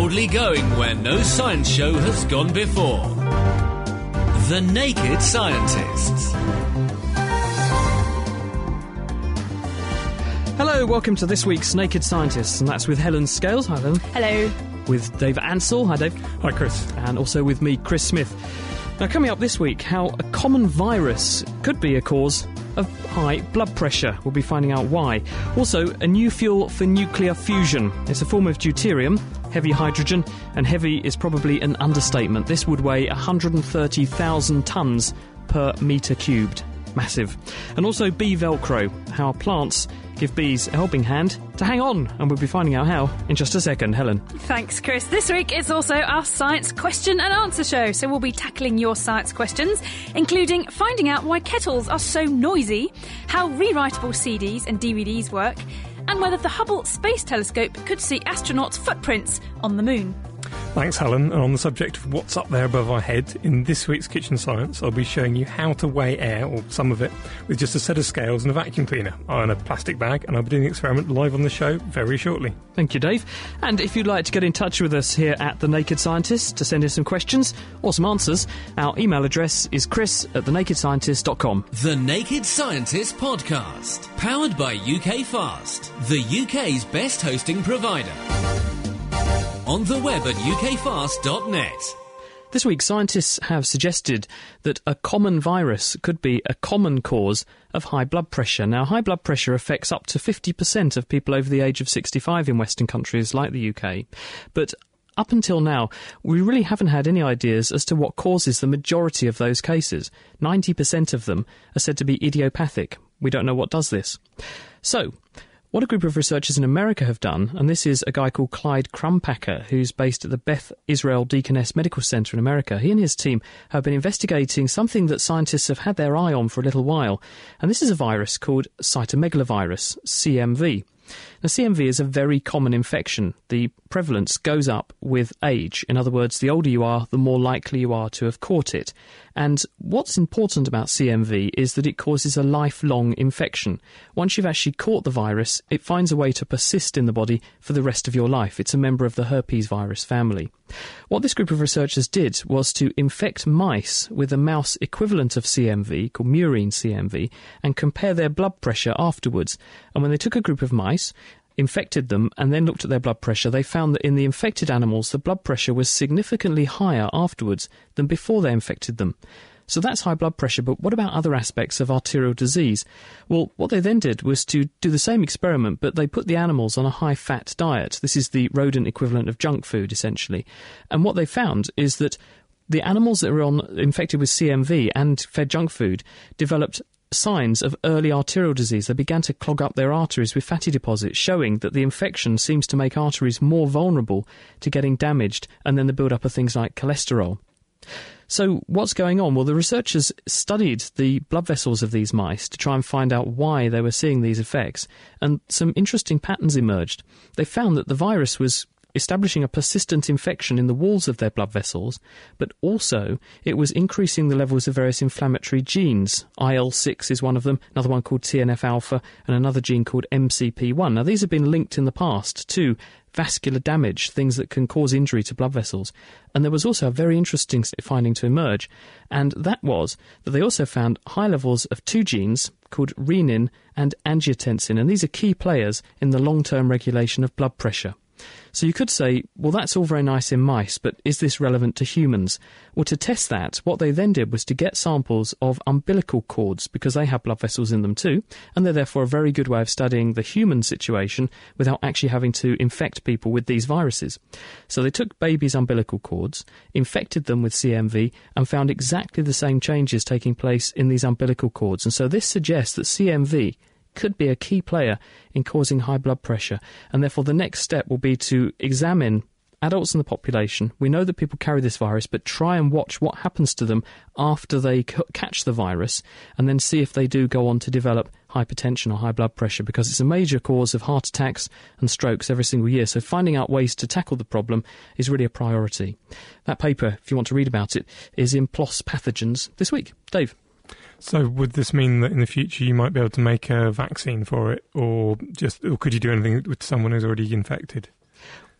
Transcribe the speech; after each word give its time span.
Boldly 0.00 0.28
going 0.28 0.64
where 0.78 0.94
no 0.94 1.20
science 1.20 1.68
show 1.68 1.92
has 1.92 2.24
gone 2.24 2.50
before. 2.54 3.06
The 4.48 4.66
Naked 4.72 5.20
Scientists. 5.20 6.32
Hello, 10.56 10.86
welcome 10.86 11.16
to 11.16 11.26
this 11.26 11.44
week's 11.44 11.74
Naked 11.74 12.02
Scientists, 12.02 12.60
and 12.60 12.68
that's 12.68 12.88
with 12.88 12.98
Helen 12.98 13.26
Scales. 13.26 13.66
Hi, 13.66 13.78
Helen. 13.78 14.00
Hello. 14.14 14.50
With 14.88 15.18
Dave 15.18 15.36
Ansell. 15.36 15.86
Hi, 15.88 15.96
Dave. 15.96 16.18
Hi, 16.40 16.50
Chris. 16.50 16.90
And 16.96 17.18
also 17.18 17.44
with 17.44 17.60
me, 17.60 17.76
Chris 17.76 18.02
Smith. 18.02 18.34
Now, 19.00 19.06
coming 19.06 19.30
up 19.30 19.38
this 19.38 19.60
week, 19.60 19.82
how 19.82 20.06
a 20.18 20.22
common 20.32 20.66
virus 20.66 21.44
could 21.62 21.78
be 21.78 21.96
a 21.96 22.00
cause 22.00 22.46
of 22.76 22.88
high 23.06 23.40
blood 23.52 23.74
pressure. 23.76 24.18
We'll 24.24 24.32
be 24.32 24.42
finding 24.42 24.72
out 24.72 24.86
why. 24.86 25.22
Also, 25.56 25.90
a 26.00 26.06
new 26.06 26.30
fuel 26.30 26.68
for 26.68 26.86
nuclear 26.86 27.34
fusion. 27.34 27.92
It's 28.06 28.22
a 28.22 28.26
form 28.26 28.46
of 28.46 28.58
deuterium, 28.58 29.18
heavy 29.52 29.70
hydrogen, 29.70 30.24
and 30.56 30.66
heavy 30.66 30.98
is 30.98 31.16
probably 31.16 31.60
an 31.60 31.76
understatement. 31.76 32.46
This 32.46 32.66
would 32.66 32.80
weigh 32.80 33.08
130,000 33.08 34.64
tonnes 34.64 35.14
per 35.48 35.72
metre 35.80 36.14
cubed. 36.14 36.62
Massive. 36.94 37.36
And 37.76 37.86
also 37.86 38.10
bee 38.10 38.36
velcro, 38.36 38.90
how 39.10 39.32
plants 39.32 39.88
give 40.20 40.34
bees 40.34 40.68
a 40.68 40.72
helping 40.72 41.02
hand 41.02 41.38
to 41.56 41.64
hang 41.64 41.80
on. 41.80 42.06
And 42.18 42.30
we'll 42.30 42.38
be 42.38 42.46
finding 42.46 42.74
out 42.74 42.86
how 42.86 43.10
in 43.28 43.36
just 43.36 43.54
a 43.54 43.60
second. 43.60 43.94
Helen. 43.94 44.20
Thanks, 44.20 44.78
Chris. 44.78 45.04
This 45.04 45.30
week 45.30 45.56
is 45.56 45.70
also 45.70 45.94
our 45.94 46.24
science 46.24 46.72
question 46.72 47.20
and 47.20 47.32
answer 47.32 47.64
show, 47.64 47.92
so 47.92 48.08
we'll 48.08 48.20
be 48.20 48.32
tackling 48.32 48.76
your 48.76 48.94
science 48.94 49.32
questions, 49.32 49.82
including 50.14 50.66
finding 50.66 51.08
out 51.08 51.24
why 51.24 51.40
kettles 51.40 51.88
are 51.88 51.98
so 51.98 52.24
noisy, 52.24 52.92
how 53.28 53.48
rewritable 53.48 54.10
CDs 54.10 54.66
and 54.66 54.78
DVDs 54.78 55.32
work, 55.32 55.56
and 56.06 56.20
whether 56.20 56.36
the 56.36 56.48
Hubble 56.48 56.84
Space 56.84 57.24
Telescope 57.24 57.74
could 57.86 58.00
see 58.00 58.20
astronauts' 58.20 58.78
footprints 58.78 59.40
on 59.62 59.76
the 59.76 59.82
moon. 59.82 60.14
Thanks, 60.74 60.96
Helen. 60.96 61.32
And 61.32 61.42
on 61.42 61.52
the 61.52 61.58
subject 61.58 61.96
of 61.96 62.12
what's 62.12 62.36
up 62.36 62.48
there 62.48 62.64
above 62.64 62.90
our 62.90 63.00
head, 63.00 63.36
in 63.42 63.64
this 63.64 63.88
week's 63.88 64.06
Kitchen 64.06 64.38
Science, 64.38 64.82
I'll 64.82 64.92
be 64.92 65.02
showing 65.02 65.34
you 65.34 65.44
how 65.44 65.72
to 65.74 65.88
weigh 65.88 66.16
air, 66.18 66.46
or 66.46 66.62
some 66.68 66.92
of 66.92 67.02
it, 67.02 67.10
with 67.48 67.58
just 67.58 67.74
a 67.74 67.80
set 67.80 67.98
of 67.98 68.04
scales 68.06 68.44
and 68.44 68.50
a 68.50 68.54
vacuum 68.54 68.86
cleaner 68.86 69.12
on 69.28 69.50
a 69.50 69.56
plastic 69.56 69.98
bag, 69.98 70.24
and 70.28 70.36
I'll 70.36 70.42
be 70.42 70.50
doing 70.50 70.62
the 70.62 70.68
experiment 70.68 71.10
live 71.10 71.34
on 71.34 71.42
the 71.42 71.50
show 71.50 71.78
very 71.78 72.16
shortly. 72.16 72.54
Thank 72.74 72.94
you, 72.94 73.00
Dave. 73.00 73.26
And 73.62 73.80
if 73.80 73.96
you'd 73.96 74.06
like 74.06 74.24
to 74.26 74.32
get 74.32 74.44
in 74.44 74.52
touch 74.52 74.80
with 74.80 74.94
us 74.94 75.12
here 75.12 75.34
at 75.40 75.58
The 75.58 75.66
Naked 75.66 75.98
Scientist 75.98 76.56
to 76.58 76.64
send 76.64 76.84
in 76.84 76.90
some 76.90 77.04
questions 77.04 77.52
or 77.82 77.92
some 77.92 78.04
answers, 78.04 78.46
our 78.78 78.96
email 78.96 79.24
address 79.24 79.68
is 79.72 79.86
chris 79.86 80.24
at 80.34 80.44
thenakedscientist.com. 80.44 81.64
The 81.82 81.96
Naked 81.96 82.46
Scientist 82.46 83.16
Podcast. 83.16 84.16
Powered 84.16 84.56
by 84.56 84.74
UK 84.76 85.26
Fast, 85.26 85.92
the 86.08 86.22
UK's 86.42 86.84
best 86.84 87.22
hosting 87.22 87.62
provider. 87.62 88.12
On 89.70 89.84
the 89.84 90.00
web 90.00 90.26
at 90.26 90.34
ukfast.net. 90.34 91.96
This 92.50 92.64
week, 92.64 92.82
scientists 92.82 93.38
have 93.44 93.64
suggested 93.68 94.26
that 94.64 94.80
a 94.84 94.96
common 94.96 95.38
virus 95.38 95.96
could 96.02 96.20
be 96.20 96.42
a 96.46 96.54
common 96.54 97.02
cause 97.02 97.46
of 97.72 97.84
high 97.84 98.04
blood 98.04 98.32
pressure. 98.32 98.66
Now, 98.66 98.84
high 98.84 99.00
blood 99.00 99.22
pressure 99.22 99.54
affects 99.54 99.92
up 99.92 100.06
to 100.06 100.18
50% 100.18 100.96
of 100.96 101.08
people 101.08 101.36
over 101.36 101.48
the 101.48 101.60
age 101.60 101.80
of 101.80 101.88
65 101.88 102.48
in 102.48 102.58
Western 102.58 102.88
countries 102.88 103.32
like 103.32 103.52
the 103.52 103.72
UK. 103.72 104.06
But 104.54 104.74
up 105.16 105.30
until 105.30 105.60
now, 105.60 105.90
we 106.24 106.40
really 106.40 106.62
haven't 106.62 106.88
had 106.88 107.06
any 107.06 107.22
ideas 107.22 107.70
as 107.70 107.84
to 107.84 107.94
what 107.94 108.16
causes 108.16 108.58
the 108.58 108.66
majority 108.66 109.28
of 109.28 109.38
those 109.38 109.60
cases. 109.60 110.10
90% 110.42 111.14
of 111.14 111.26
them 111.26 111.46
are 111.76 111.80
said 111.80 111.96
to 111.98 112.04
be 112.04 112.18
idiopathic. 112.26 112.98
We 113.20 113.30
don't 113.30 113.46
know 113.46 113.54
what 113.54 113.70
does 113.70 113.90
this. 113.90 114.18
So, 114.82 115.12
what 115.70 115.84
a 115.84 115.86
group 115.86 116.02
of 116.02 116.16
researchers 116.16 116.58
in 116.58 116.64
America 116.64 117.04
have 117.04 117.20
done, 117.20 117.52
and 117.54 117.70
this 117.70 117.86
is 117.86 118.02
a 118.04 118.12
guy 118.12 118.28
called 118.28 118.50
Clyde 118.50 118.90
Crumpacker, 118.90 119.62
who's 119.66 119.92
based 119.92 120.24
at 120.24 120.30
the 120.32 120.38
Beth 120.38 120.72
Israel 120.88 121.24
Deaconess 121.24 121.76
Medical 121.76 122.02
Center 122.02 122.34
in 122.34 122.40
America. 122.40 122.80
He 122.80 122.90
and 122.90 122.98
his 122.98 123.14
team 123.14 123.40
have 123.68 123.84
been 123.84 123.94
investigating 123.94 124.66
something 124.66 125.06
that 125.06 125.20
scientists 125.20 125.68
have 125.68 125.80
had 125.80 125.94
their 125.94 126.16
eye 126.16 126.32
on 126.32 126.48
for 126.48 126.60
a 126.60 126.64
little 126.64 126.82
while, 126.82 127.22
and 127.60 127.70
this 127.70 127.82
is 127.82 127.90
a 127.90 127.94
virus 127.94 128.36
called 128.36 128.66
cytomegalovirus, 128.82 129.98
CMV. 130.04 130.82
Now, 131.42 131.46
CMV 131.46 131.86
is 131.86 132.00
a 132.00 132.04
very 132.04 132.38
common 132.38 132.74
infection. 132.74 133.32
The 133.48 133.70
prevalence 133.88 134.36
goes 134.36 134.68
up 134.68 134.92
with 135.00 135.32
age. 135.42 135.86
In 135.88 135.96
other 135.96 136.10
words, 136.10 136.38
the 136.38 136.50
older 136.50 136.68
you 136.68 136.84
are, 136.84 137.06
the 137.10 137.18
more 137.18 137.40
likely 137.40 137.80
you 137.80 137.94
are 137.94 138.10
to 138.10 138.26
have 138.26 138.40
caught 138.40 138.74
it. 138.74 138.92
And 139.34 139.62
what's 139.78 140.18
important 140.18 140.68
about 140.68 140.88
CMV 140.88 141.50
is 141.56 141.74
that 141.74 141.86
it 141.86 141.96
causes 141.96 142.36
a 142.36 142.42
lifelong 142.42 143.14
infection. 143.16 143.80
Once 144.14 144.36
you've 144.36 144.44
actually 144.44 144.72
caught 144.72 145.04
the 145.04 145.10
virus, 145.10 145.62
it 145.70 145.82
finds 145.82 146.12
a 146.12 146.16
way 146.16 146.30
to 146.32 146.44
persist 146.44 146.98
in 146.98 147.06
the 147.06 147.12
body 147.12 147.40
for 147.58 147.72
the 147.72 147.82
rest 147.82 148.06
of 148.06 148.14
your 148.14 148.28
life. 148.28 148.60
It's 148.60 148.74
a 148.74 148.78
member 148.78 149.06
of 149.06 149.14
the 149.14 149.24
herpes 149.24 149.66
virus 149.66 150.04
family. 150.04 150.50
What 151.08 151.22
this 151.22 151.34
group 151.34 151.50
of 151.50 151.60
researchers 151.60 152.06
did 152.06 152.42
was 152.46 152.72
to 152.74 152.92
infect 152.96 153.46
mice 153.46 154.08
with 154.10 154.32
a 154.32 154.36
mouse 154.36 154.78
equivalent 154.80 155.36
of 155.36 155.44
CMV, 155.44 156.12
called 156.12 156.28
murine 156.28 156.68
CMV, 156.68 157.30
and 157.62 157.74
compare 157.74 158.14
their 158.14 158.28
blood 158.28 158.60
pressure 158.60 158.94
afterwards. 158.96 159.58
And 159.94 160.02
when 160.02 160.12
they 160.12 160.16
took 160.16 160.36
a 160.36 160.40
group 160.40 160.62
of 160.62 160.72
mice, 160.72 161.12
infected 161.60 162.08
them 162.08 162.30
and 162.36 162.52
then 162.52 162.66
looked 162.66 162.84
at 162.84 162.90
their 162.90 162.98
blood 162.98 163.20
pressure, 163.20 163.50
they 163.50 163.62
found 163.62 163.94
that 163.94 164.06
in 164.06 164.16
the 164.16 164.24
infected 164.24 164.70
animals, 164.70 165.12
the 165.12 165.18
blood 165.18 165.44
pressure 165.44 165.72
was 165.72 165.88
significantly 165.88 166.64
higher 166.64 167.08
afterwards 167.12 167.68
than 167.94 168.06
before 168.06 168.42
they 168.42 168.52
infected 168.52 168.96
them. 168.96 169.14
So 169.70 169.78
that's 169.80 170.00
high 170.00 170.16
blood 170.16 170.36
pressure, 170.36 170.62
but 170.62 170.80
what 170.80 170.92
about 170.92 171.12
other 171.12 171.32
aspects 171.32 171.78
of 171.78 171.92
arterial 171.92 172.34
disease? 172.34 172.84
Well, 173.28 173.52
what 173.54 173.70
they 173.70 173.78
then 173.78 174.00
did 174.00 174.22
was 174.22 174.44
to 174.46 174.64
do 174.80 174.90
the 174.90 174.98
same 174.98 175.22
experiment, 175.22 175.80
but 175.80 175.94
they 175.94 176.08
put 176.08 176.26
the 176.26 176.34
animals 176.34 176.76
on 176.76 176.86
a 176.86 176.90
high 176.90 177.14
fat 177.14 177.54
diet. 177.56 178.00
This 178.02 178.16
is 178.16 178.30
the 178.30 178.48
rodent 178.52 178.88
equivalent 178.88 179.28
of 179.28 179.38
junk 179.38 179.64
food, 179.64 179.92
essentially. 179.92 180.44
And 180.90 181.04
what 181.04 181.14
they 181.14 181.24
found 181.24 181.70
is 181.76 181.98
that 181.98 182.18
the 182.68 182.82
animals 182.82 183.20
that 183.20 183.32
were 183.32 183.42
on, 183.42 183.60
infected 183.78 184.18
with 184.18 184.28
CMV 184.30 184.90
and 184.96 185.20
fed 185.20 185.48
junk 185.48 185.70
food 185.70 186.02
developed 186.36 186.82
signs 187.12 187.62
of 187.62 187.76
early 187.84 188.12
arterial 188.12 188.54
disease. 188.54 188.86
They 188.86 188.94
began 188.94 189.22
to 189.22 189.34
clog 189.34 189.60
up 189.60 189.74
their 189.74 189.92
arteries 189.92 190.34
with 190.34 190.44
fatty 190.44 190.70
deposits, 190.70 191.18
showing 191.18 191.58
that 191.58 191.72
the 191.72 191.82
infection 191.82 192.38
seems 192.38 192.66
to 192.68 192.76
make 192.76 192.96
arteries 192.96 193.42
more 193.42 193.66
vulnerable 193.66 194.26
to 194.60 194.70
getting 194.70 194.96
damaged 194.96 195.48
and 195.64 195.76
then 195.76 195.86
the 195.86 195.92
build 195.92 196.12
up 196.12 196.24
of 196.24 196.32
things 196.32 196.54
like 196.56 196.74
cholesterol. 196.74 197.38
So, 198.28 198.62
what's 198.66 198.94
going 198.94 199.20
on? 199.20 199.34
Well, 199.34 199.44
the 199.44 199.56
researchers 199.56 200.12
studied 200.28 200.84
the 200.94 201.18
blood 201.18 201.48
vessels 201.48 201.82
of 201.82 201.90
these 201.90 202.12
mice 202.12 202.48
to 202.50 202.56
try 202.56 202.76
and 202.76 202.84
find 202.84 203.12
out 203.12 203.26
why 203.26 203.68
they 203.68 203.80
were 203.80 203.90
seeing 203.90 204.20
these 204.20 204.38
effects, 204.38 204.86
and 205.20 205.40
some 205.48 205.72
interesting 205.74 206.20
patterns 206.20 206.56
emerged. 206.56 207.02
They 207.36 207.44
found 207.44 207.76
that 207.76 207.88
the 207.88 207.94
virus 207.94 208.38
was 208.38 208.68
establishing 208.94 209.44
a 209.44 209.48
persistent 209.48 210.08
infection 210.08 210.58
in 210.58 210.66
the 210.66 210.74
walls 210.74 211.08
of 211.08 211.18
their 211.18 211.30
blood 211.30 211.50
vessels, 211.52 212.00
but 212.38 212.52
also 212.60 213.18
it 213.44 213.56
was 213.56 213.70
increasing 213.70 214.28
the 214.28 214.36
levels 214.36 214.66
of 214.68 214.74
various 214.74 215.02
inflammatory 215.02 215.62
genes. 215.62 216.26
IL 216.40 216.70
6 216.70 217.10
is 217.10 217.22
one 217.22 217.36
of 217.36 217.42
them, 217.42 217.60
another 217.72 217.88
one 217.88 218.02
called 218.02 218.22
TNF 218.22 218.64
alpha, 218.64 219.02
and 219.26 219.36
another 219.36 219.60
gene 219.60 219.84
called 219.84 220.06
MCP1. 220.12 220.94
Now, 220.94 221.02
these 221.02 221.20
have 221.20 221.30
been 221.30 221.50
linked 221.50 221.78
in 221.78 221.84
the 221.84 221.92
past 221.92 222.48
to 222.50 222.76
vascular 223.14 223.58
damage, 223.58 224.10
things 224.10 224.36
that 224.36 224.50
can 224.50 224.66
cause 224.66 224.92
injury 224.92 225.22
to 225.24 225.34
blood 225.34 225.52
vessels. 225.52 225.92
And 226.34 226.44
there 226.44 226.50
was 226.50 226.64
also 226.64 226.88
a 226.88 226.92
very 226.92 227.18
interesting 227.18 227.64
finding 227.80 228.14
to 228.14 228.26
emerge, 228.26 228.70
and 229.10 229.32
that 229.36 229.62
was 229.62 229.96
that 230.24 230.30
they 230.30 230.42
also 230.42 230.64
found 230.64 230.98
high 231.08 231.26
levels 231.26 231.64
of 231.66 231.84
two 231.84 232.04
genes 232.04 232.50
called 232.70 232.94
renin 232.94 233.48
and 233.76 233.94
angiotensin, 234.06 234.78
and 234.78 234.88
these 234.88 235.02
are 235.02 235.08
key 235.08 235.34
players 235.34 235.82
in 236.00 236.10
the 236.10 236.18
long 236.18 236.42
term 236.42 236.70
regulation 236.70 237.24
of 237.24 237.34
blood 237.36 237.58
pressure. 237.58 237.94
So 238.52 238.66
you 238.66 238.72
could 238.72 238.90
say, 238.90 239.24
well, 239.36 239.52
that's 239.52 239.76
all 239.76 239.84
very 239.84 240.02
nice 240.02 240.32
in 240.32 240.40
mice, 240.40 240.78
but 240.78 241.00
is 241.04 241.20
this 241.20 241.40
relevant 241.40 241.76
to 241.76 241.84
humans? 241.84 242.38
Well, 242.74 242.84
to 242.84 242.96
test 242.96 243.28
that, 243.28 243.58
what 243.64 243.78
they 243.78 243.90
then 243.90 244.12
did 244.12 244.32
was 244.32 244.44
to 244.46 244.54
get 244.54 244.76
samples 244.76 245.34
of 245.40 245.60
umbilical 245.66 246.22
cords, 246.22 246.66
because 246.66 246.94
they 246.94 247.06
have 247.06 247.22
blood 247.22 247.40
vessels 247.40 247.72
in 247.72 247.82
them 247.82 247.94
too, 247.94 248.22
and 248.54 248.64
they're 248.64 248.72
therefore 248.72 249.04
a 249.04 249.08
very 249.08 249.32
good 249.32 249.48
way 249.48 249.60
of 249.60 249.70
studying 249.70 250.12
the 250.12 250.22
human 250.22 250.62
situation 250.62 251.30
without 251.58 251.78
actually 251.82 252.08
having 252.08 252.32
to 252.32 252.56
infect 252.60 253.04
people 253.04 253.32
with 253.32 253.46
these 253.46 253.64
viruses. 253.64 254.18
So 254.68 254.82
they 254.82 254.90
took 254.90 255.18
babies' 255.18 255.54
umbilical 255.54 255.98
cords, 255.98 256.44
infected 256.74 257.24
them 257.24 257.42
with 257.42 257.52
CMV, 257.52 258.12
and 258.36 258.48
found 258.48 258.70
exactly 258.70 259.22
the 259.22 259.32
same 259.32 259.60
changes 259.60 260.04
taking 260.04 260.34
place 260.34 260.70
in 260.72 260.88
these 260.88 261.04
umbilical 261.04 261.50
cords. 261.50 261.84
And 261.84 261.92
so 261.92 262.08
this 262.08 262.26
suggests 262.26 262.74
that 262.74 262.86
CMV 262.86 263.56
could 263.94 264.16
be 264.16 264.28
a 264.28 264.36
key 264.36 264.62
player 264.62 264.98
in 265.32 265.44
causing 265.44 265.80
high 265.80 265.98
blood 265.98 266.22
pressure. 266.22 266.60
And 266.92 267.02
therefore, 267.02 267.24
the 267.24 267.34
next 267.34 267.60
step 267.60 267.88
will 267.88 267.98
be 267.98 268.16
to 268.16 268.52
examine 268.58 269.22
adults 269.62 269.94
in 269.94 269.98
the 269.98 270.04
population. 270.04 270.72
We 270.78 270.88
know 270.88 271.04
that 271.04 271.14
people 271.14 271.36
carry 271.38 271.60
this 271.60 271.76
virus, 271.76 272.06
but 272.06 272.24
try 272.24 272.56
and 272.56 272.72
watch 272.72 273.00
what 273.00 273.18
happens 273.18 273.54
to 273.56 273.66
them 273.66 273.84
after 274.16 274.58
they 274.58 274.82
c- 274.82 275.02
catch 275.12 275.44
the 275.44 275.52
virus 275.52 276.02
and 276.38 276.48
then 276.48 276.58
see 276.58 276.80
if 276.80 276.92
they 276.92 277.06
do 277.06 277.28
go 277.28 277.46
on 277.48 277.58
to 277.60 277.70
develop 277.70 278.08
hypertension 278.30 278.92
or 278.92 278.96
high 278.96 279.12
blood 279.12 279.34
pressure 279.34 279.62
because 279.62 279.90
it's 279.90 280.00
a 280.00 280.04
major 280.04 280.38
cause 280.38 280.72
of 280.72 280.82
heart 280.82 281.08
attacks 281.08 281.48
and 281.78 281.90
strokes 281.90 282.30
every 282.30 282.44
single 282.44 282.68
year. 282.68 282.86
So 282.86 283.00
finding 283.00 283.36
out 283.36 283.50
ways 283.50 283.74
to 283.76 283.86
tackle 283.86 284.16
the 284.16 284.24
problem 284.24 284.64
is 284.96 285.10
really 285.10 285.24
a 285.24 285.30
priority. 285.30 285.96
That 286.44 286.58
paper, 286.58 286.98
if 287.02 287.10
you 287.10 287.16
want 287.16 287.26
to 287.28 287.34
read 287.34 287.48
about 287.48 287.76
it, 287.76 287.86
is 288.16 288.34
in 288.34 288.48
PLOS 288.48 288.82
Pathogens 288.82 289.50
this 289.56 289.72
week. 289.72 289.92
Dave. 290.10 290.34
So, 291.00 291.26
would 291.28 291.52
this 291.52 291.72
mean 291.72 292.00
that 292.00 292.12
in 292.12 292.20
the 292.20 292.26
future 292.26 292.62
you 292.62 292.74
might 292.74 292.92
be 292.92 293.00
able 293.00 293.10
to 293.10 293.20
make 293.20 293.48
a 293.48 293.72
vaccine 293.72 294.24
for 294.24 294.52
it, 294.52 294.64
or 294.74 295.16
just, 295.32 295.64
or 295.64 295.78
could 295.78 295.94
you 295.94 296.00
do 296.00 296.12
anything 296.12 296.44
with 296.46 296.62
someone 296.62 296.92
who's 296.92 297.04
already 297.04 297.32
infected? 297.32 297.88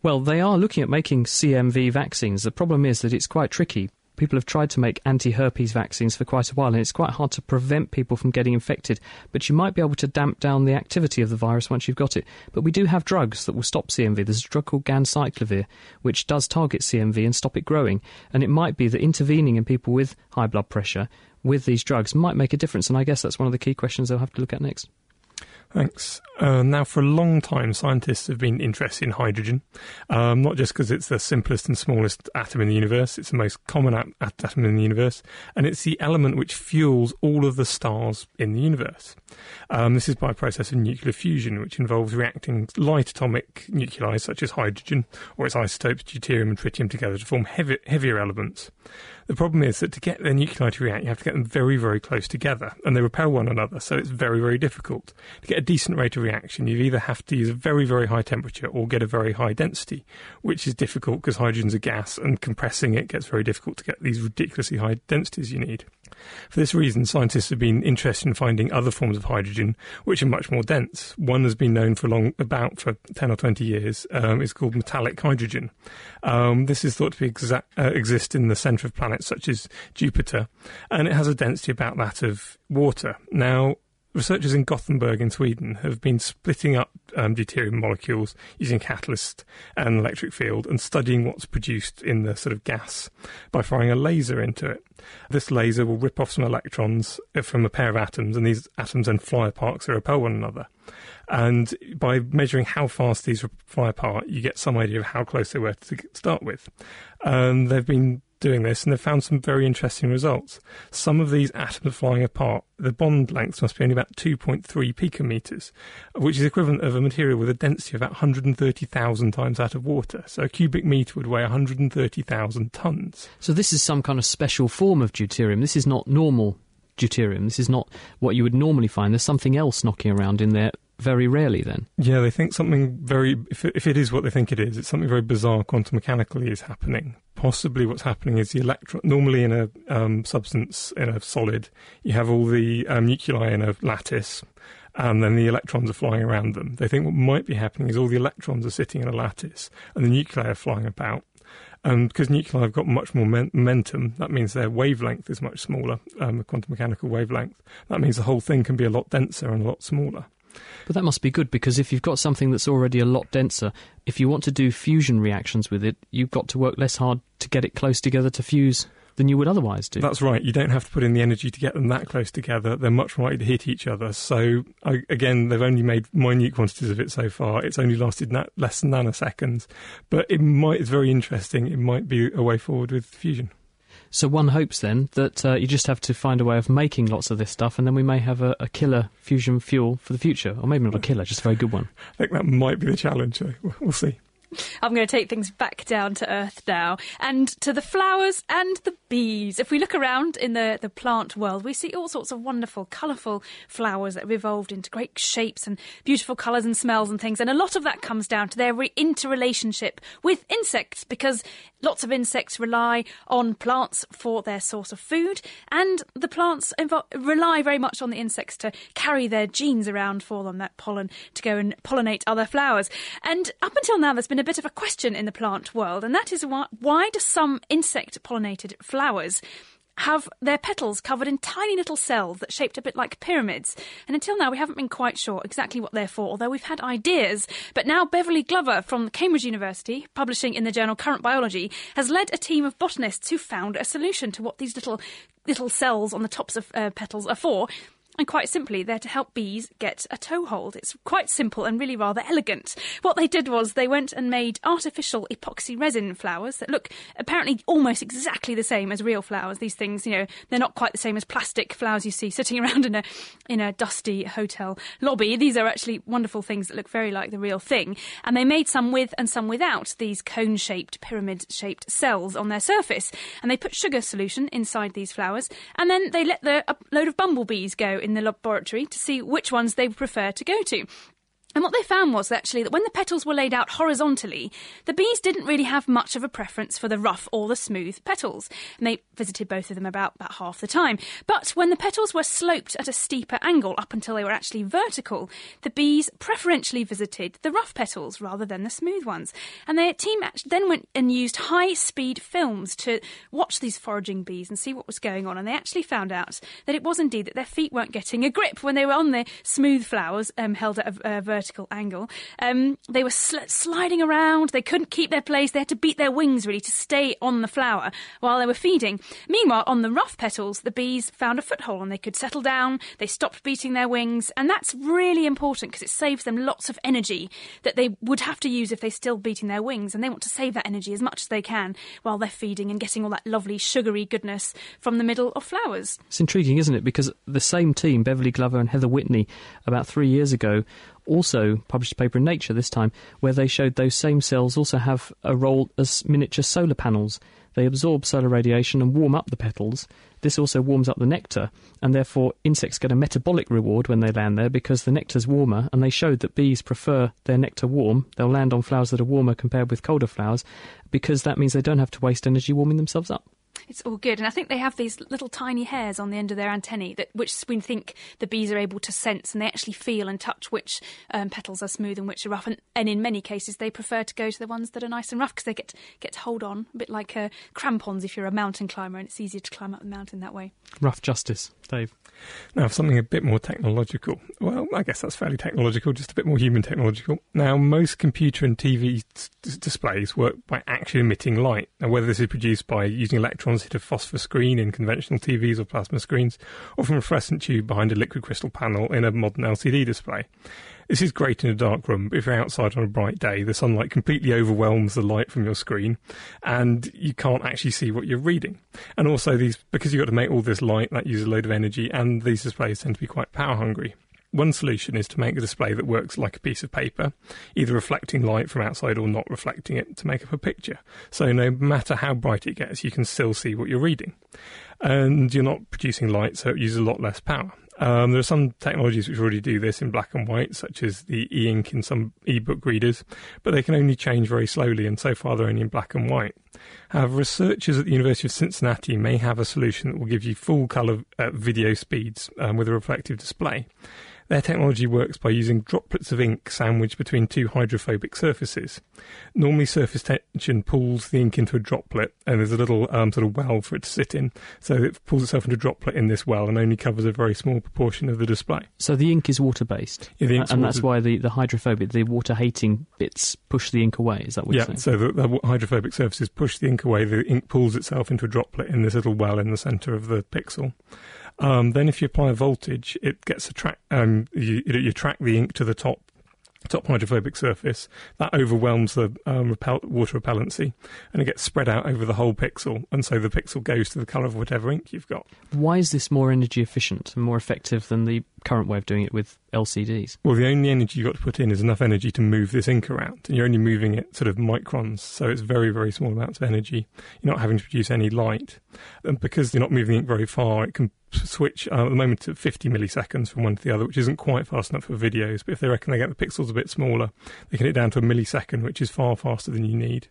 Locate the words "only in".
435.47-435.67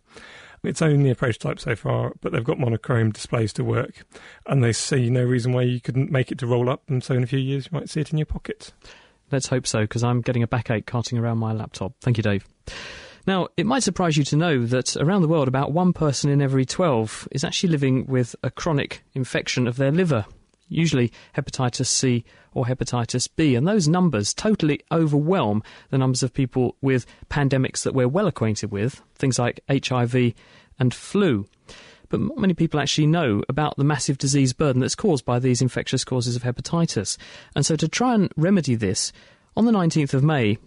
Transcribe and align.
It's 0.63 0.83
only 0.83 1.11
a 1.11 1.15
prototype 1.15 1.59
so 1.59 1.75
far, 1.75 2.13
but 2.21 2.33
they've 2.33 2.45
got 2.45 2.59
monochrome 2.59 3.13
displays 3.13 3.53
to 3.55 3.65
work, 3.65 4.05
and 4.47 4.63
they 4.63 4.73
see 4.73 5.09
no 5.09 5.25
reason 5.25 5.53
why 5.53 5.63
you 5.63 5.81
couldn't 5.81 6.11
make 6.11 6.31
it 6.31 6.39
to 6.39 6.47
roll 6.47 6.69
up, 6.69 6.83
and 6.89 7.03
so 7.03 7.15
in 7.15 7.23
a 7.23 7.27
few 7.27 7.39
years 7.39 7.67
you 7.67 7.79
might 7.79 7.89
see 7.89 8.01
it 8.01 8.13
in 8.13 8.19
your 8.19 8.27
pocket. 8.27 8.73
Let's 9.33 9.47
hope 9.47 9.67
so, 9.67 9.83
because 9.83 10.05
I'm 10.05 10.21
getting 10.21 10.43
a 10.43 10.49
backache 10.49 10.87
carting 10.87 11.17
around 11.17 11.39
my 11.39 11.53
laptop. 11.53 11.95
Thank 12.03 12.19
you, 12.19 12.23
Dave. 12.23 12.47
Now, 13.27 13.49
it 13.57 13.65
might 13.65 13.83
surprise 13.83 14.17
you 14.17 14.25
to 14.25 14.37
know 14.37 14.67
that 14.67 14.97
around 14.97 15.23
the 15.23 15.29
world, 15.29 15.49
about 15.49 15.73
one 15.73 15.93
person 15.93 16.31
in 16.31 16.43
every 16.43 16.67
12 16.67 17.29
is 17.31 17.45
actually 17.45 17.71
living 17.71 18.07
with 18.07 18.35
a 18.43 18.51
chronic 18.51 19.03
infection 19.15 19.67
of 19.67 19.77
their 19.77 19.93
liver, 19.93 20.27
usually 20.71 21.13
hepatitis 21.37 21.87
C 21.87 22.25
or 22.55 22.65
hepatitis 22.65 23.29
B. 23.37 23.55
And 23.55 23.67
those 23.67 23.89
numbers 23.89 24.33
totally 24.33 24.81
overwhelm 24.91 25.63
the 25.91 25.99
numbers 25.99 26.23
of 26.23 26.33
people 26.33 26.77
with 26.81 27.07
pandemics 27.29 27.83
that 27.83 27.95
we're 27.95 28.09
well 28.09 28.27
acquainted 28.27 28.71
with, 28.71 29.03
things 29.15 29.39
like 29.39 29.61
HIV 29.69 30.33
and 30.79 30.95
flu. 30.95 31.47
but 32.09 32.21
not 32.21 32.39
many 32.39 32.55
people 32.55 32.81
actually 32.81 33.07
know 33.07 33.43
about 33.49 33.77
the 33.77 33.85
massive 33.85 34.19
disease 34.19 34.53
burden 34.53 34.81
that's 34.81 34.97
caused 34.97 35.25
by 35.25 35.39
these 35.39 35.63
infectious 35.63 36.05
causes 36.05 36.35
of 36.35 36.43
hepatitis. 36.43 37.17
And 37.55 37.65
so, 37.65 37.77
to 37.77 37.87
try 37.87 38.15
and 38.15 38.33
remedy 38.37 38.75
this, 38.75 39.13
on 39.57 39.65
the 39.65 39.73
19th 39.73 40.15
of 40.15 40.25
May, 40.25 40.59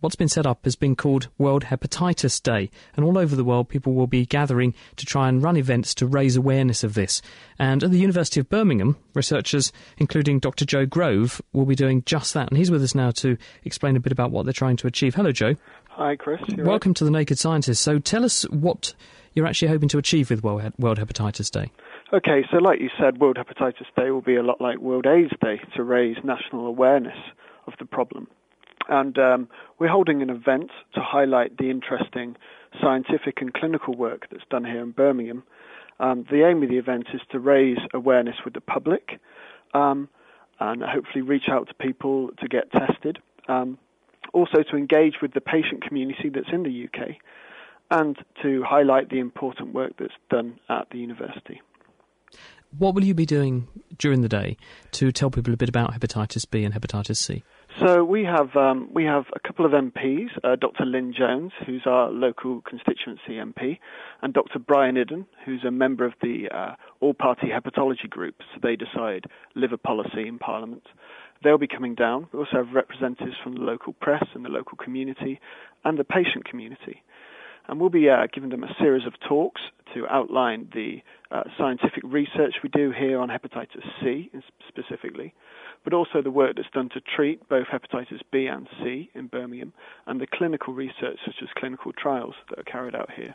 what's 0.00 0.16
been 0.16 0.28
set 0.28 0.46
up 0.46 0.64
has 0.64 0.76
been 0.76 0.96
called 0.96 1.28
World 1.38 1.64
Hepatitis 1.64 2.42
Day. 2.42 2.70
And 2.96 3.04
all 3.04 3.18
over 3.18 3.34
the 3.34 3.44
world, 3.44 3.68
people 3.68 3.94
will 3.94 4.06
be 4.06 4.26
gathering 4.26 4.74
to 4.96 5.06
try 5.06 5.28
and 5.28 5.42
run 5.42 5.56
events 5.56 5.94
to 5.94 6.06
raise 6.06 6.36
awareness 6.36 6.84
of 6.84 6.94
this. 6.94 7.20
And 7.58 7.82
at 7.82 7.90
the 7.90 7.98
University 7.98 8.40
of 8.40 8.48
Birmingham, 8.48 8.96
researchers, 9.14 9.72
including 9.96 10.38
Dr. 10.38 10.64
Joe 10.64 10.86
Grove, 10.86 11.42
will 11.52 11.66
be 11.66 11.74
doing 11.74 12.02
just 12.04 12.34
that. 12.34 12.48
And 12.48 12.58
he's 12.58 12.70
with 12.70 12.82
us 12.82 12.94
now 12.94 13.10
to 13.12 13.36
explain 13.64 13.96
a 13.96 14.00
bit 14.00 14.12
about 14.12 14.30
what 14.30 14.44
they're 14.44 14.52
trying 14.52 14.76
to 14.78 14.86
achieve. 14.86 15.14
Hello, 15.14 15.32
Joe. 15.32 15.56
Hi, 15.90 16.16
Chris. 16.16 16.40
Welcome 16.56 16.94
to 16.94 17.04
the 17.04 17.10
Naked 17.10 17.38
Scientist. 17.38 17.82
So 17.82 17.98
tell 17.98 18.24
us 18.24 18.42
what 18.50 18.94
you're 19.34 19.46
actually 19.46 19.68
hoping 19.68 19.88
to 19.88 19.98
achieve 19.98 20.30
with 20.30 20.42
World 20.42 20.72
World 20.78 20.98
Hepatitis 20.98 21.50
Day. 21.50 21.70
Okay, 22.12 22.44
so 22.50 22.56
like 22.56 22.80
you 22.80 22.88
said, 22.98 23.18
World 23.18 23.36
Hepatitis 23.36 23.86
Day 23.96 24.10
will 24.10 24.22
be 24.22 24.36
a 24.36 24.42
lot 24.42 24.60
like 24.60 24.78
World 24.78 25.06
AIDS 25.06 25.32
Day 25.42 25.60
to 25.76 25.82
raise 25.82 26.16
national 26.24 26.66
awareness 26.66 27.16
of 27.66 27.74
the 27.78 27.84
problem. 27.84 28.28
And 28.88 29.18
um, 29.18 29.48
we're 29.78 29.88
holding 29.88 30.22
an 30.22 30.30
event 30.30 30.70
to 30.94 31.00
highlight 31.00 31.58
the 31.58 31.70
interesting 31.70 32.36
scientific 32.80 33.40
and 33.40 33.52
clinical 33.52 33.94
work 33.94 34.26
that's 34.30 34.44
done 34.50 34.64
here 34.64 34.82
in 34.82 34.92
Birmingham. 34.92 35.42
Um, 36.00 36.24
the 36.30 36.46
aim 36.46 36.62
of 36.62 36.68
the 36.68 36.78
event 36.78 37.08
is 37.12 37.20
to 37.32 37.38
raise 37.38 37.78
awareness 37.92 38.36
with 38.44 38.54
the 38.54 38.60
public 38.60 39.20
um, 39.74 40.08
and 40.60 40.82
hopefully 40.82 41.22
reach 41.22 41.48
out 41.50 41.68
to 41.68 41.74
people 41.74 42.30
to 42.40 42.48
get 42.48 42.70
tested. 42.72 43.18
Um, 43.48 43.78
also 44.32 44.62
to 44.70 44.76
engage 44.76 45.14
with 45.22 45.32
the 45.32 45.40
patient 45.40 45.82
community 45.82 46.28
that's 46.28 46.48
in 46.52 46.62
the 46.62 46.84
UK 46.84 47.16
and 47.90 48.18
to 48.42 48.62
highlight 48.62 49.08
the 49.08 49.18
important 49.18 49.72
work 49.74 49.92
that's 49.98 50.12
done 50.30 50.58
at 50.68 50.88
the 50.90 50.98
university. 50.98 51.60
What 52.76 52.94
will 52.94 53.04
you 53.04 53.14
be 53.14 53.24
doing 53.24 53.66
during 53.96 54.20
the 54.20 54.28
day 54.28 54.58
to 54.92 55.10
tell 55.10 55.30
people 55.30 55.54
a 55.54 55.56
bit 55.56 55.70
about 55.70 55.94
hepatitis 55.94 56.48
B 56.50 56.64
and 56.64 56.74
hepatitis 56.74 57.16
C? 57.16 57.42
So 57.76 58.02
we 58.02 58.24
have 58.24 58.56
um, 58.56 58.88
we 58.92 59.04
have 59.04 59.26
a 59.36 59.38
couple 59.38 59.64
of 59.64 59.72
MPs, 59.72 60.30
uh, 60.42 60.56
Dr. 60.56 60.84
Lynne 60.84 61.14
Jones, 61.16 61.52
who's 61.64 61.82
our 61.86 62.10
local 62.10 62.62
constituency 62.62 63.34
MP, 63.34 63.78
and 64.22 64.32
Dr. 64.32 64.58
Brian 64.58 64.96
Iddon, 64.96 65.26
who's 65.44 65.62
a 65.64 65.70
member 65.70 66.04
of 66.04 66.14
the 66.20 66.48
uh, 66.50 66.74
all-party 67.00 67.48
hepatology 67.48 68.08
group. 68.08 68.36
So 68.52 68.60
they 68.62 68.74
decide 68.74 69.26
liver 69.54 69.76
policy 69.76 70.26
in 70.26 70.38
Parliament. 70.38 70.82
They'll 71.44 71.58
be 71.58 71.68
coming 71.68 71.94
down. 71.94 72.26
We 72.32 72.40
also 72.40 72.56
have 72.56 72.74
representatives 72.74 73.36
from 73.44 73.54
the 73.54 73.60
local 73.60 73.92
press 73.92 74.24
and 74.34 74.44
the 74.44 74.48
local 74.48 74.76
community 74.76 75.38
and 75.84 75.98
the 75.98 76.04
patient 76.04 76.46
community. 76.46 77.02
And 77.68 77.78
we'll 77.78 77.90
be 77.90 78.08
uh, 78.08 78.26
giving 78.32 78.48
them 78.50 78.64
a 78.64 78.74
series 78.80 79.06
of 79.06 79.12
talks 79.28 79.60
to 79.94 80.06
outline 80.08 80.68
the 80.72 81.02
uh, 81.30 81.44
scientific 81.58 82.02
research 82.02 82.54
we 82.62 82.70
do 82.70 82.92
here 82.98 83.20
on 83.20 83.28
hepatitis 83.28 83.84
C 84.02 84.30
specifically, 84.68 85.34
but 85.84 85.92
also 85.92 86.22
the 86.22 86.30
work 86.30 86.56
that's 86.56 86.70
done 86.72 86.88
to 86.90 87.00
treat 87.00 87.48
both 87.48 87.66
hepatitis 87.66 88.20
B 88.30 88.46
and 88.46 88.68
C 88.82 89.10
in 89.14 89.26
Birmingham, 89.26 89.72
and 90.06 90.20
the 90.20 90.26
clinical 90.26 90.74
research 90.74 91.18
such 91.24 91.36
as 91.42 91.48
clinical 91.56 91.92
trials 91.92 92.34
that 92.50 92.58
are 92.58 92.64
carried 92.64 92.94
out 92.94 93.10
here. 93.14 93.34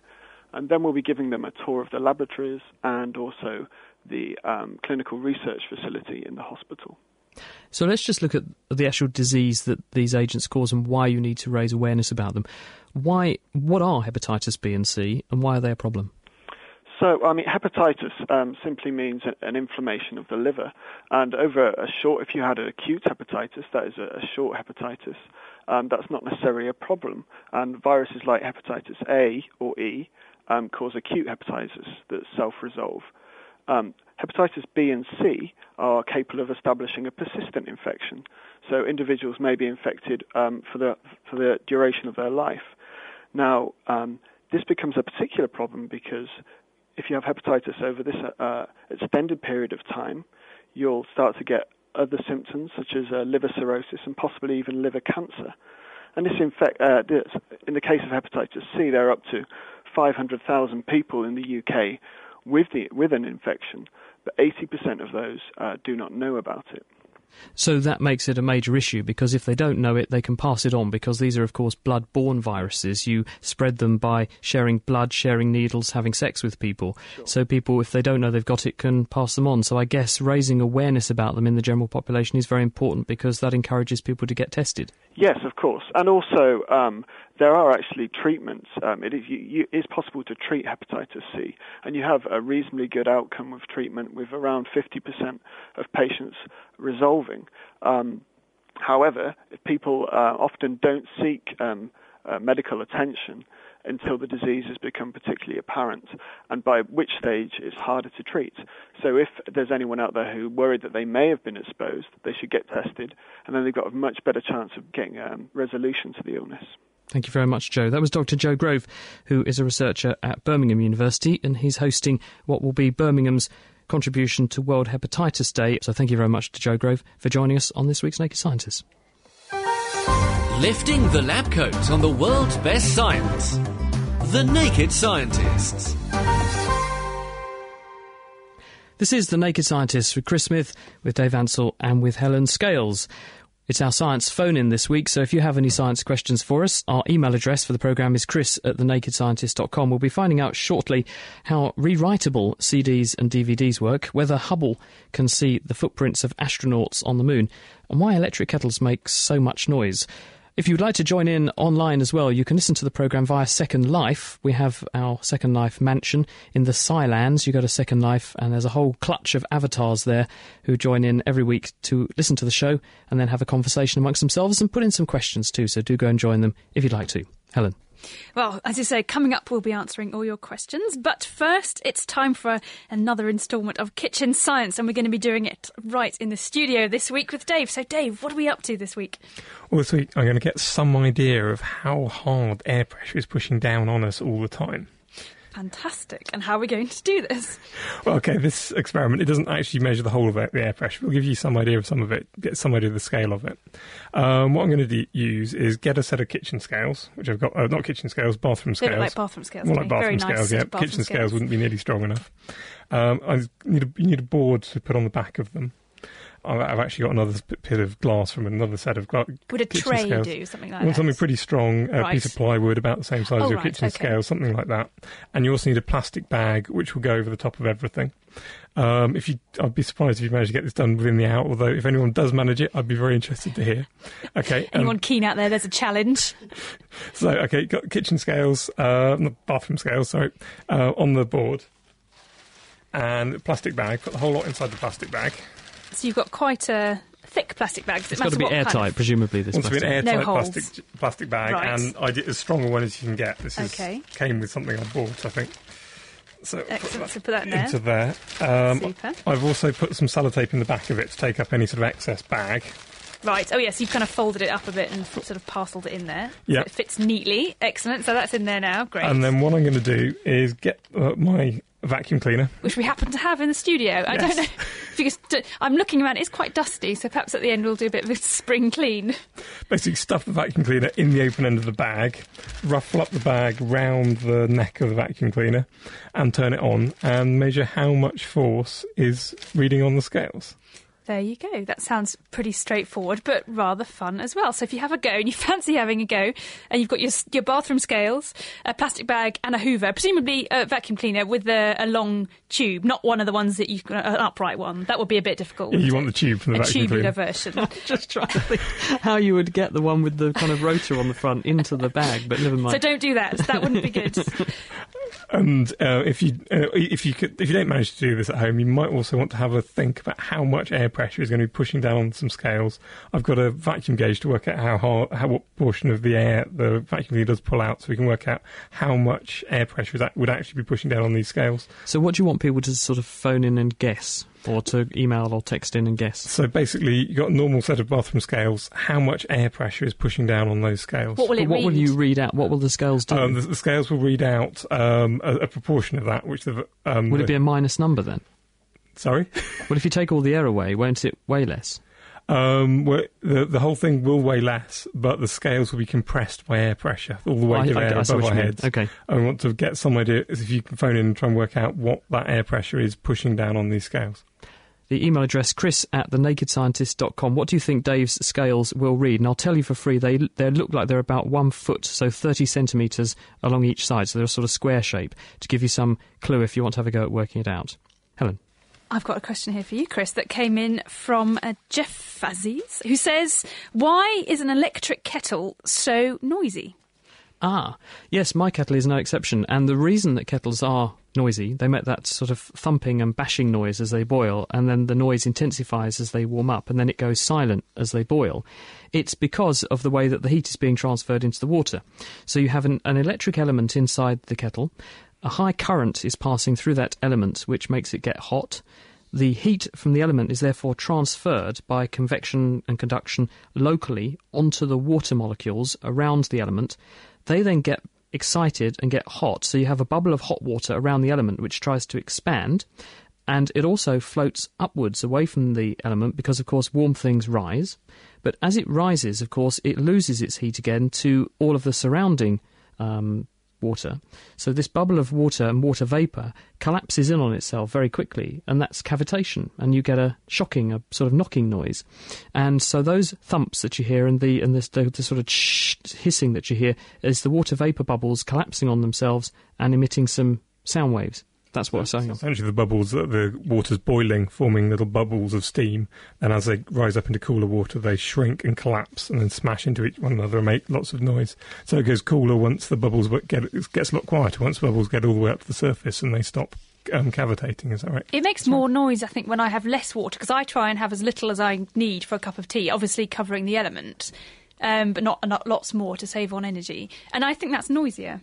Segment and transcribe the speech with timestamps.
[0.53, 3.67] And then we'll be giving them a tour of the laboratories and also
[4.05, 6.97] the um, clinical research facility in the hospital.
[7.71, 11.19] So let's just look at the actual disease that these agents cause and why you
[11.19, 12.45] need to raise awareness about them.
[12.93, 13.39] Why?
[13.53, 16.11] What are hepatitis B and C, and why are they a problem?
[17.03, 20.71] So, I mean, hepatitis um, simply means an inflammation of the liver,
[21.11, 25.17] and over a short, if you had an acute hepatitis, that is a, short hepatitis,
[25.67, 27.25] um, that's not necessarily a problem.
[27.51, 30.09] And viruses like hepatitis A or E
[30.47, 33.01] um, cause acute hepatitis that self-resolve.
[33.67, 33.93] Um,
[34.23, 38.23] hepatitis B and C are capable of establishing a persistent infection.
[38.69, 40.95] So individuals may be infected um, for the
[41.29, 42.77] for the duration of their life.
[43.33, 44.19] Now, um,
[44.53, 46.27] this becomes a particular problem because
[46.97, 50.25] if you have hepatitis over this uh, extended period of time,
[50.73, 54.99] you'll start to get other symptoms such as uh, liver cirrhosis and possibly even liver
[54.99, 55.53] cancer.
[56.15, 57.23] And this, infect, uh, this,
[57.67, 59.45] in the case of hepatitis C, there are up to
[59.95, 61.99] 500,000 people in the UK
[62.45, 63.87] with, the, with an infection,
[64.23, 66.85] but 80% of those uh, do not know about it.
[67.55, 70.37] So that makes it a major issue because if they don't know it, they can
[70.37, 73.07] pass it on because these are, of course, blood borne viruses.
[73.07, 76.97] You spread them by sharing blood, sharing needles, having sex with people.
[77.15, 77.27] Sure.
[77.27, 79.63] So people, if they don't know they've got it, can pass them on.
[79.63, 83.39] So I guess raising awareness about them in the general population is very important because
[83.39, 84.91] that encourages people to get tested.
[85.15, 85.83] Yes, of course.
[85.95, 87.05] And also, um,
[87.39, 88.67] there are actually treatments.
[88.81, 92.41] Um, it is you, you, it's possible to treat hepatitis C, and you have a
[92.41, 95.39] reasonably good outcome with treatment, with around 50%
[95.77, 96.35] of patients
[96.77, 97.45] resolving.
[97.81, 98.21] Um,
[98.75, 101.91] however, people uh, often don't seek um,
[102.25, 103.43] uh, medical attention
[103.85, 106.05] until the disease has become particularly apparent,
[106.49, 108.53] and by which stage it's harder to treat.
[109.01, 112.31] So if there's anyone out there who worried that they may have been exposed, they
[112.39, 113.13] should get tested,
[113.45, 116.63] and then they've got a much better chance of getting um, resolution to the illness.
[117.09, 117.89] Thank you very much, Joe.
[117.89, 118.35] That was Dr.
[118.35, 118.87] Joe Grove,
[119.25, 123.49] who is a researcher at Birmingham University, and he's hosting what will be Birmingham's
[123.87, 125.77] contribution to World Hepatitis Day.
[125.81, 128.37] So thank you very much to Joe Grove for joining us on this week's Naked
[128.37, 128.83] Scientists.
[130.59, 133.57] Lifting the lab coat on the world's best science.
[134.31, 135.95] The Naked Scientists.
[138.99, 143.07] This is The Naked Scientists with Chris Smith, with Dave Ansell, and with Helen Scales.
[143.65, 146.65] It's our science phone in this week, so if you have any science questions for
[146.65, 149.89] us, our email address for the programme is chris at thenakedscientist.com.
[149.89, 151.05] We'll be finding out shortly
[151.45, 154.81] how rewritable CDs and DVDs work, whether Hubble
[155.13, 157.49] can see the footprints of astronauts on the moon,
[157.89, 160.07] and why electric kettles make so much noise.
[160.55, 163.25] If you'd like to join in online as well, you can listen to the programme
[163.25, 164.37] via Second Life.
[164.43, 167.47] We have our Second Life mansion in the Scilands.
[167.47, 170.27] You go to Second Life, and there's a whole clutch of avatars there
[170.65, 173.97] who join in every week to listen to the show and then have a conversation
[173.97, 175.67] amongst themselves and put in some questions too.
[175.67, 177.25] So do go and join them if you'd like to.
[177.53, 177.73] Helen.
[178.35, 180.97] Well, as you say, coming up, we'll be answering all your questions.
[180.97, 185.17] But first, it's time for another instalment of Kitchen Science, and we're going to be
[185.17, 187.69] doing it right in the studio this week with Dave.
[187.69, 189.19] So, Dave, what are we up to this week?
[189.69, 193.25] Well, this week I'm going to get some idea of how hard air pressure is
[193.25, 194.87] pushing down on us all the time.
[195.53, 196.29] Fantastic.
[196.33, 197.59] And how are we going to do this?
[198.05, 201.05] Well, okay, this experiment, it doesn't actually measure the whole of it, the air pressure.
[201.05, 203.31] We'll give you some idea of some of it, get some idea of the scale
[203.31, 203.59] of it.
[204.15, 207.29] Um, what I'm going to do, use is get a set of kitchen scales, which
[207.29, 208.91] I've got, uh, not kitchen scales, bathroom They scales.
[208.91, 209.67] look like bathroom scales.
[209.67, 210.63] More like bathroom nice scales, yeah.
[210.63, 212.31] bathroom Kitchen scales wouldn't be nearly strong enough.
[212.89, 213.35] Um, I
[213.65, 215.73] need a, you need a board to put on the back of them.
[216.45, 219.99] I've actually got another bit of glass from another set of gla- Would a tray
[220.07, 220.25] scales.
[220.27, 220.95] do something like want that?
[220.97, 222.11] something pretty strong, a Right.
[222.13, 223.93] piece of plywood about the same size Oh, as your right, kitchen okay.
[223.93, 224.89] scale, something like that.
[225.33, 228.11] And you also need a plastic bag which will go over the top of everything.
[228.75, 231.25] Um, if you, I'd be surprised if you manage to get this done within the
[231.27, 231.45] hour.
[231.47, 233.87] Although if anyone does manage it, I'd be very interested to hear.
[234.35, 235.47] Okay, um, Anyone keen out there?
[235.47, 236.33] There's a challenge.
[237.13, 240.31] so okay, got kitchen scales, uh, bathroom scales, sorry,
[240.69, 241.63] uh, on the board,
[242.93, 244.01] and plastic bag.
[244.01, 245.33] Put the whole lot inside the plastic bag.
[245.95, 248.01] So you've got quite a thick plastic bag.
[248.03, 248.95] 'cause It It's got to be airtight, Kind of...
[248.95, 249.41] presumably.
[249.41, 250.05] This Wants to be an plastic.
[250.05, 250.49] No airtight holes.
[250.49, 251.67] plastic plastic bag, Right.
[251.79, 253.37] and I did as strong a one as you can get.
[253.39, 254.01] This is, Okay.
[254.15, 255.49] came with something I bought, I think.
[256.43, 256.99] So Excellent.
[257.05, 257.65] that So put that in there.
[257.65, 258.15] into there.
[258.41, 259.13] Um, Super.
[259.25, 261.77] I've also put some sellotape in the back of it to take up any sort
[261.79, 262.63] of excess bag.
[263.23, 263.49] Right.
[263.53, 263.79] Oh, yes.
[263.79, 266.29] You've kind of folded it up a bit and sort of parcelled it in there.
[266.29, 266.59] So Yeah.
[266.61, 267.55] it fits neatly.
[267.61, 268.03] Excellent.
[268.03, 268.83] So that's in there now.
[268.83, 269.05] Great.
[269.05, 272.49] And then what I'm going to do is get uh, my vacuum cleaner.
[272.61, 274.03] Which we happen to have in the studio.
[274.07, 275.45] I don't know if you could.
[275.61, 276.17] I'm looking around.
[276.17, 276.95] It's quite dusty.
[276.95, 279.15] So perhaps at the end we'll do a bit of a spring clean.
[279.69, 282.23] Basically, stuff the vacuum cleaner in the open end of the bag,
[282.63, 285.67] ruffle up the bag round the neck of the vacuum cleaner,
[286.15, 290.55] and turn it on and measure how much force is reading on the scales.
[291.05, 291.65] There you go.
[291.65, 294.53] That sounds pretty straightforward, but rather fun as well.
[294.53, 296.31] So if you have a go and you fancy having a go,
[296.69, 298.33] and you've got your your bathroom scales,
[298.65, 302.85] a plastic bag, and a Hoover, presumably a vacuum cleaner with a, a long tube,
[302.85, 304.85] not one of the ones that you an upright one.
[304.85, 305.73] That would be a bit difficult.
[305.73, 306.13] Yeah, you wouldn't want it?
[306.13, 307.27] the tube from the a vacuum tubular cleaner.
[307.27, 307.67] version.
[307.85, 308.61] Just trying to think
[309.01, 311.75] how you would get the one with the kind of rotor on the front into
[311.75, 312.71] the bag, but never mind.
[312.71, 313.37] so don't do that.
[313.39, 314.17] That wouldn't be good.
[315.29, 318.29] And uh, if you uh, if you could, if you don't manage to do this
[318.29, 321.21] at home, you might also want to have a think about how much air pressure
[321.21, 322.79] is going to be pushing down on some scales.
[323.13, 326.15] I've got a vacuum gauge to work out how hard, how what portion of the
[326.15, 329.65] air the vacuum cleaner does pull out, so we can work out how much air
[329.65, 331.67] pressure is that would actually be pushing down on these scales.
[331.85, 334.87] So, what do you want people to sort of phone in and guess, or to
[334.95, 336.19] email or text in and guess?
[336.19, 338.69] So basically, you've got a normal set of bathroom scales.
[338.73, 341.17] How much air pressure is pushing down on those scales?
[341.17, 341.65] What will But it what read?
[341.65, 342.33] will you read out?
[342.33, 343.15] What will the scales do?
[343.15, 346.67] um, the, the scales will read out um, a, a proportion of that, which the
[346.85, 348.21] um, Would it be a minus number then?
[348.95, 349.27] Sorry.
[349.69, 351.79] Well, if you take all the air away, won't it weigh less?
[352.29, 356.57] Um, the the whole thing will weigh less, but the scales will be compressed by
[356.57, 358.63] air pressure, all the weight I- of I- air I see above our heads.
[358.63, 358.87] Okay.
[359.09, 361.57] I want to get some idea if you can phone in and try and work
[361.57, 364.23] out what that air pressure is pushing down on these scales.
[364.87, 367.35] The email address chris at thenakedscientist.com.
[367.35, 369.19] What do you think Dave's scales will read?
[369.19, 372.09] And I'll tell you for free, they they look like they're about one foot, so
[372.09, 375.67] 30 centimetres along each side, so they're a sort of square shape, to give you
[375.67, 377.75] some clue if you want to have a go at working it out.
[378.15, 378.39] Helen.
[378.93, 382.85] I've got a question here for you, Chris, that came in from uh, Jeff Fazzies,
[382.85, 386.75] who says, "Why is an electric kettle so noisy?"
[387.41, 387.77] Ah,
[388.11, 389.47] yes, my kettle is no exception.
[389.49, 393.51] And the reason that kettles are noisy, they make that sort of thumping and bashing
[393.51, 396.89] noise as they boil, and then the noise intensifies as they warm up, and then
[396.89, 398.45] it goes silent as they boil.
[398.93, 401.81] It's because of the way that the heat is being transferred into the water.
[402.25, 404.71] So you have an, an electric element inside the kettle,
[405.23, 408.61] a high current is passing through that element, which makes it get hot.
[409.11, 414.77] The heat from the element is therefore transferred by convection and conduction locally onto the
[414.77, 416.75] water molecules around the element.
[417.25, 417.81] They then get
[418.11, 421.39] excited and get hot, so you have a bubble of hot water around the element
[421.39, 422.65] which tries to expand,
[423.27, 427.77] and it also floats upwards away from the element because, of course, warm things rise.
[428.23, 431.71] But as it rises, of course, it loses its heat again to all of the
[431.71, 432.41] surrounding
[432.79, 433.27] um,
[433.63, 433.99] water.
[434.37, 438.61] So this bubble of water and water vapour collapses in on itself very quickly, and
[438.61, 441.83] that's cavitation, and you get a shocking, a sort of knocking noise.
[442.35, 445.27] And so those thumps that you hear and the and this, the, the sort of
[445.97, 450.41] hissing that you hear is the water vapour bubbles collapsing on themselves and emitting some
[450.63, 451.23] sound waves.
[451.53, 452.11] That's what I'm saying.
[452.11, 455.87] Essentially, the bubbles, that the water's boiling, forming little bubbles of steam,
[456.19, 459.67] and as they rise up into cooler water, they shrink and collapse and then smash
[459.67, 461.35] into each one another and make lots of noise.
[461.65, 464.67] So it goes cooler once the bubbles get it gets a lot quieter once the
[464.67, 466.55] bubbles get all the way up to the surface and they stop
[466.91, 467.71] um, cavitating.
[467.71, 468.05] Is that right?
[468.11, 470.79] It makes more noise, I think, when I have less water because I try and
[470.79, 474.11] have as little as I need for a cup of tea, obviously covering the element,
[474.59, 476.89] um, but not, not lots more to save on energy.
[477.13, 478.21] And I think that's noisier.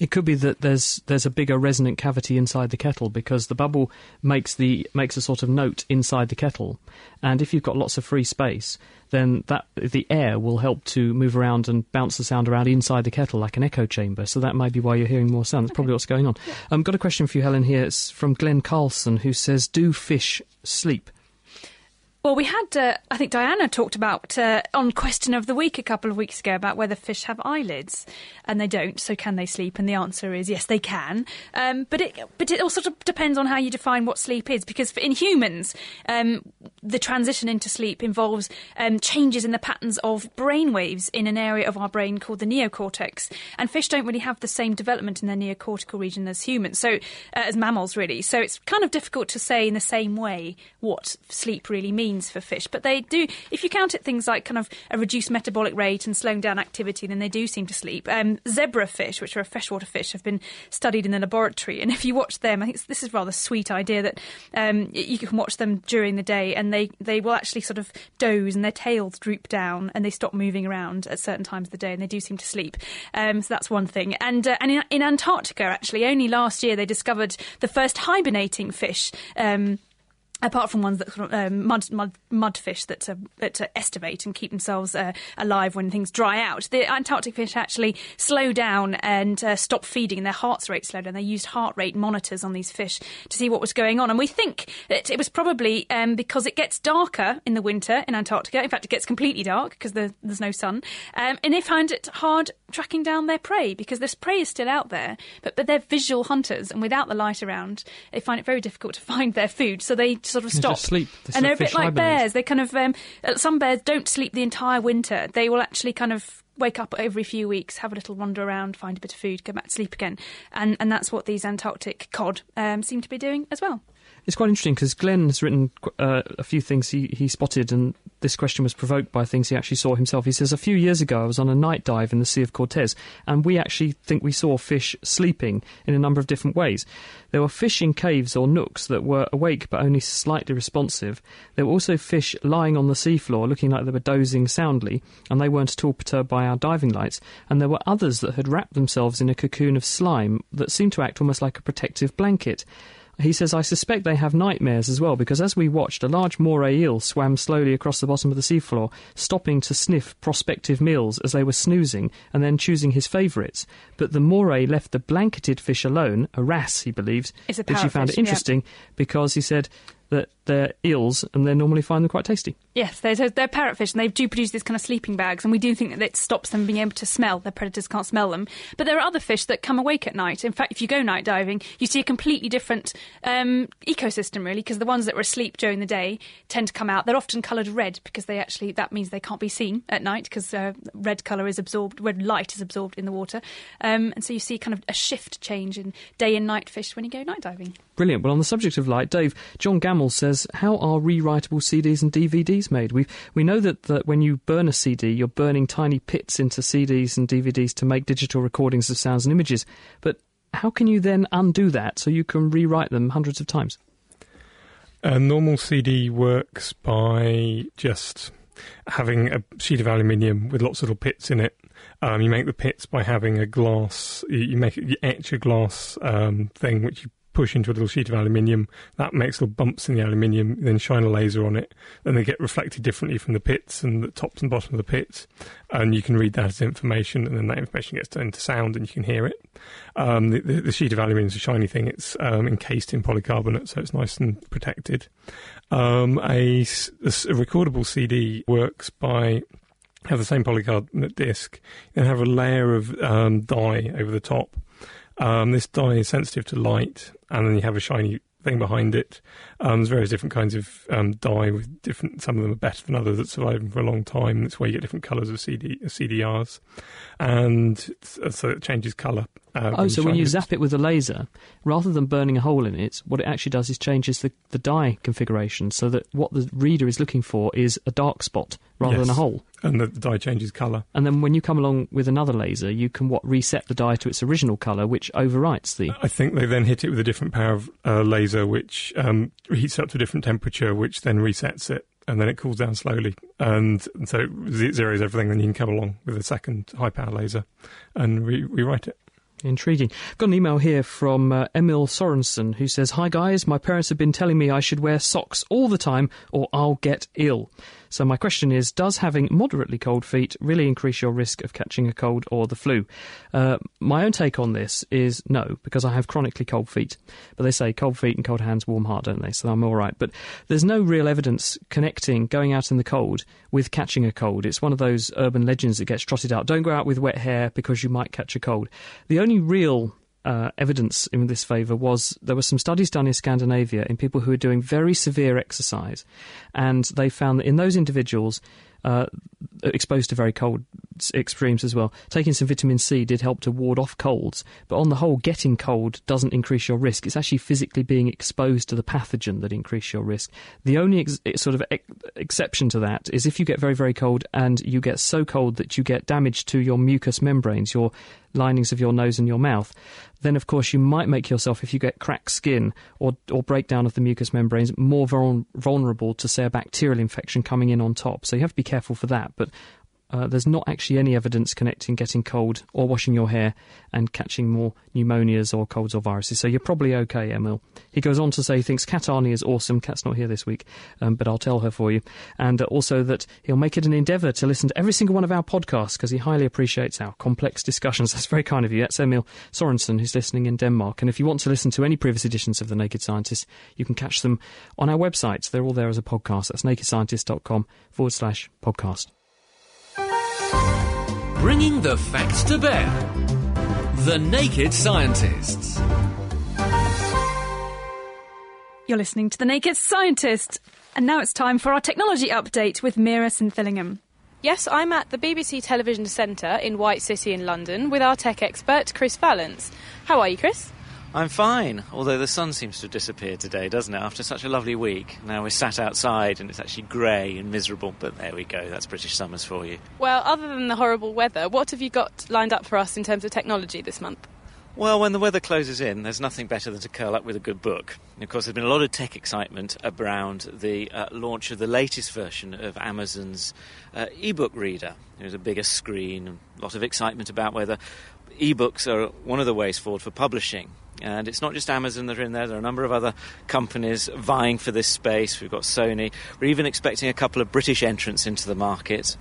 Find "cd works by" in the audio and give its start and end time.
215.56-217.64, 247.84-249.42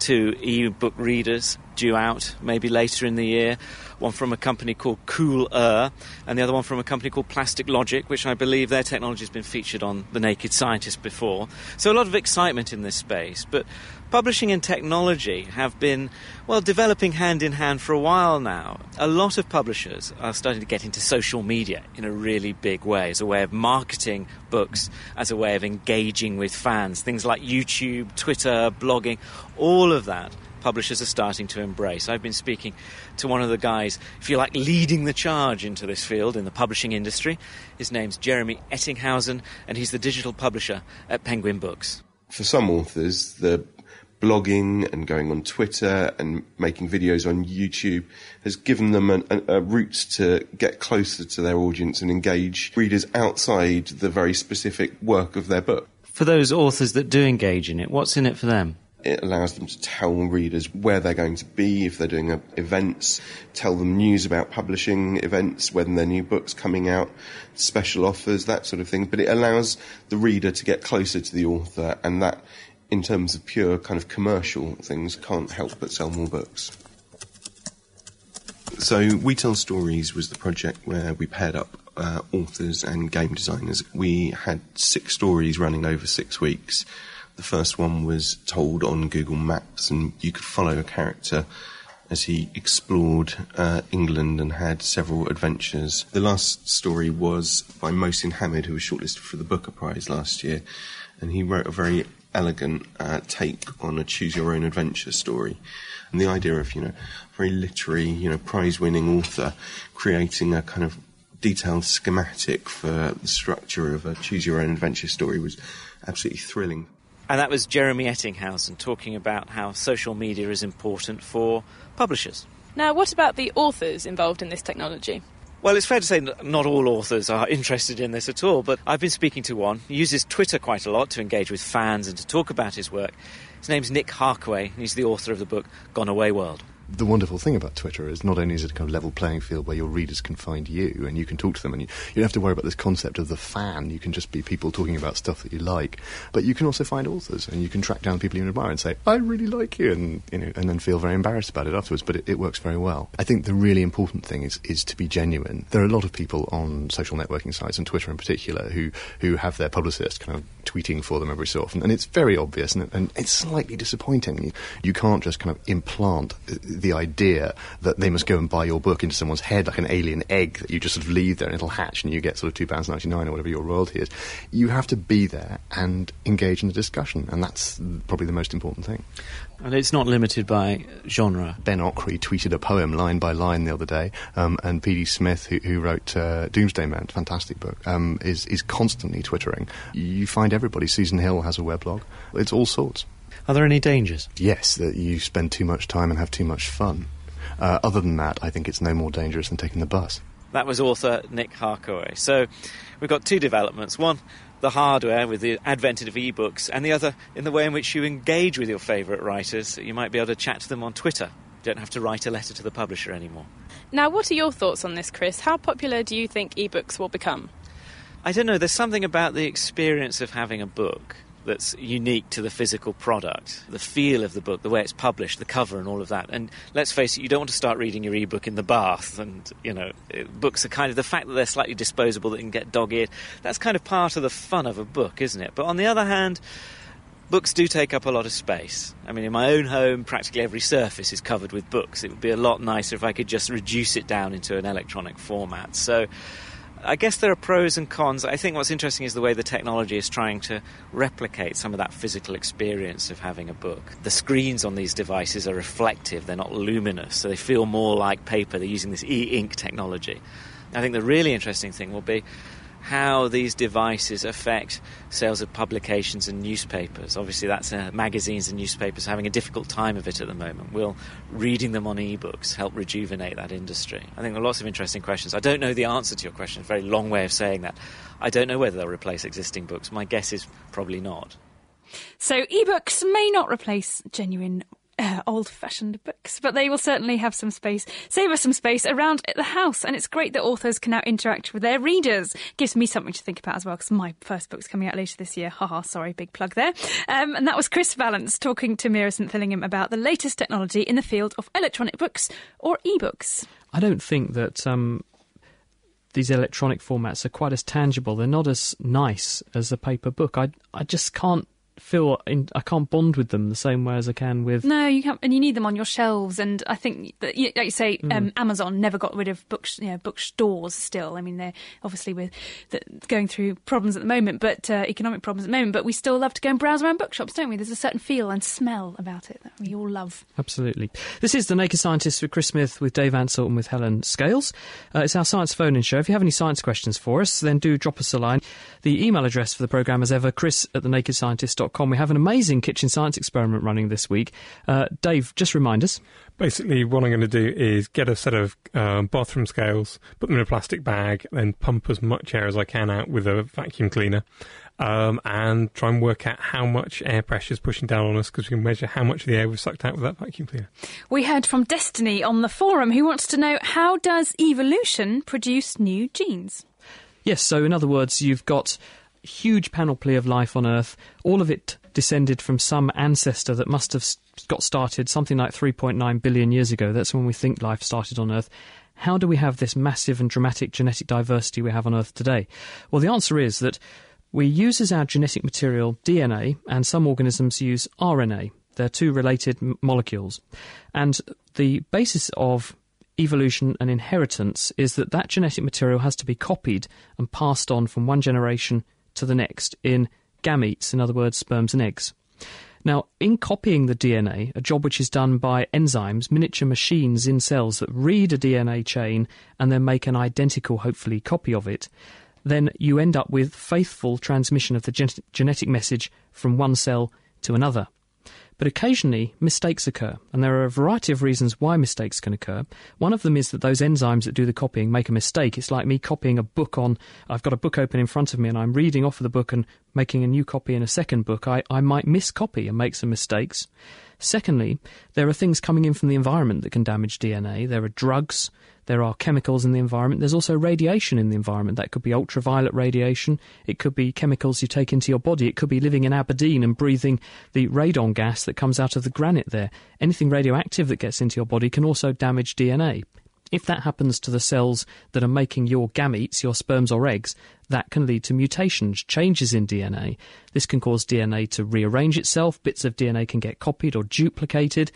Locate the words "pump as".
351.54-352.00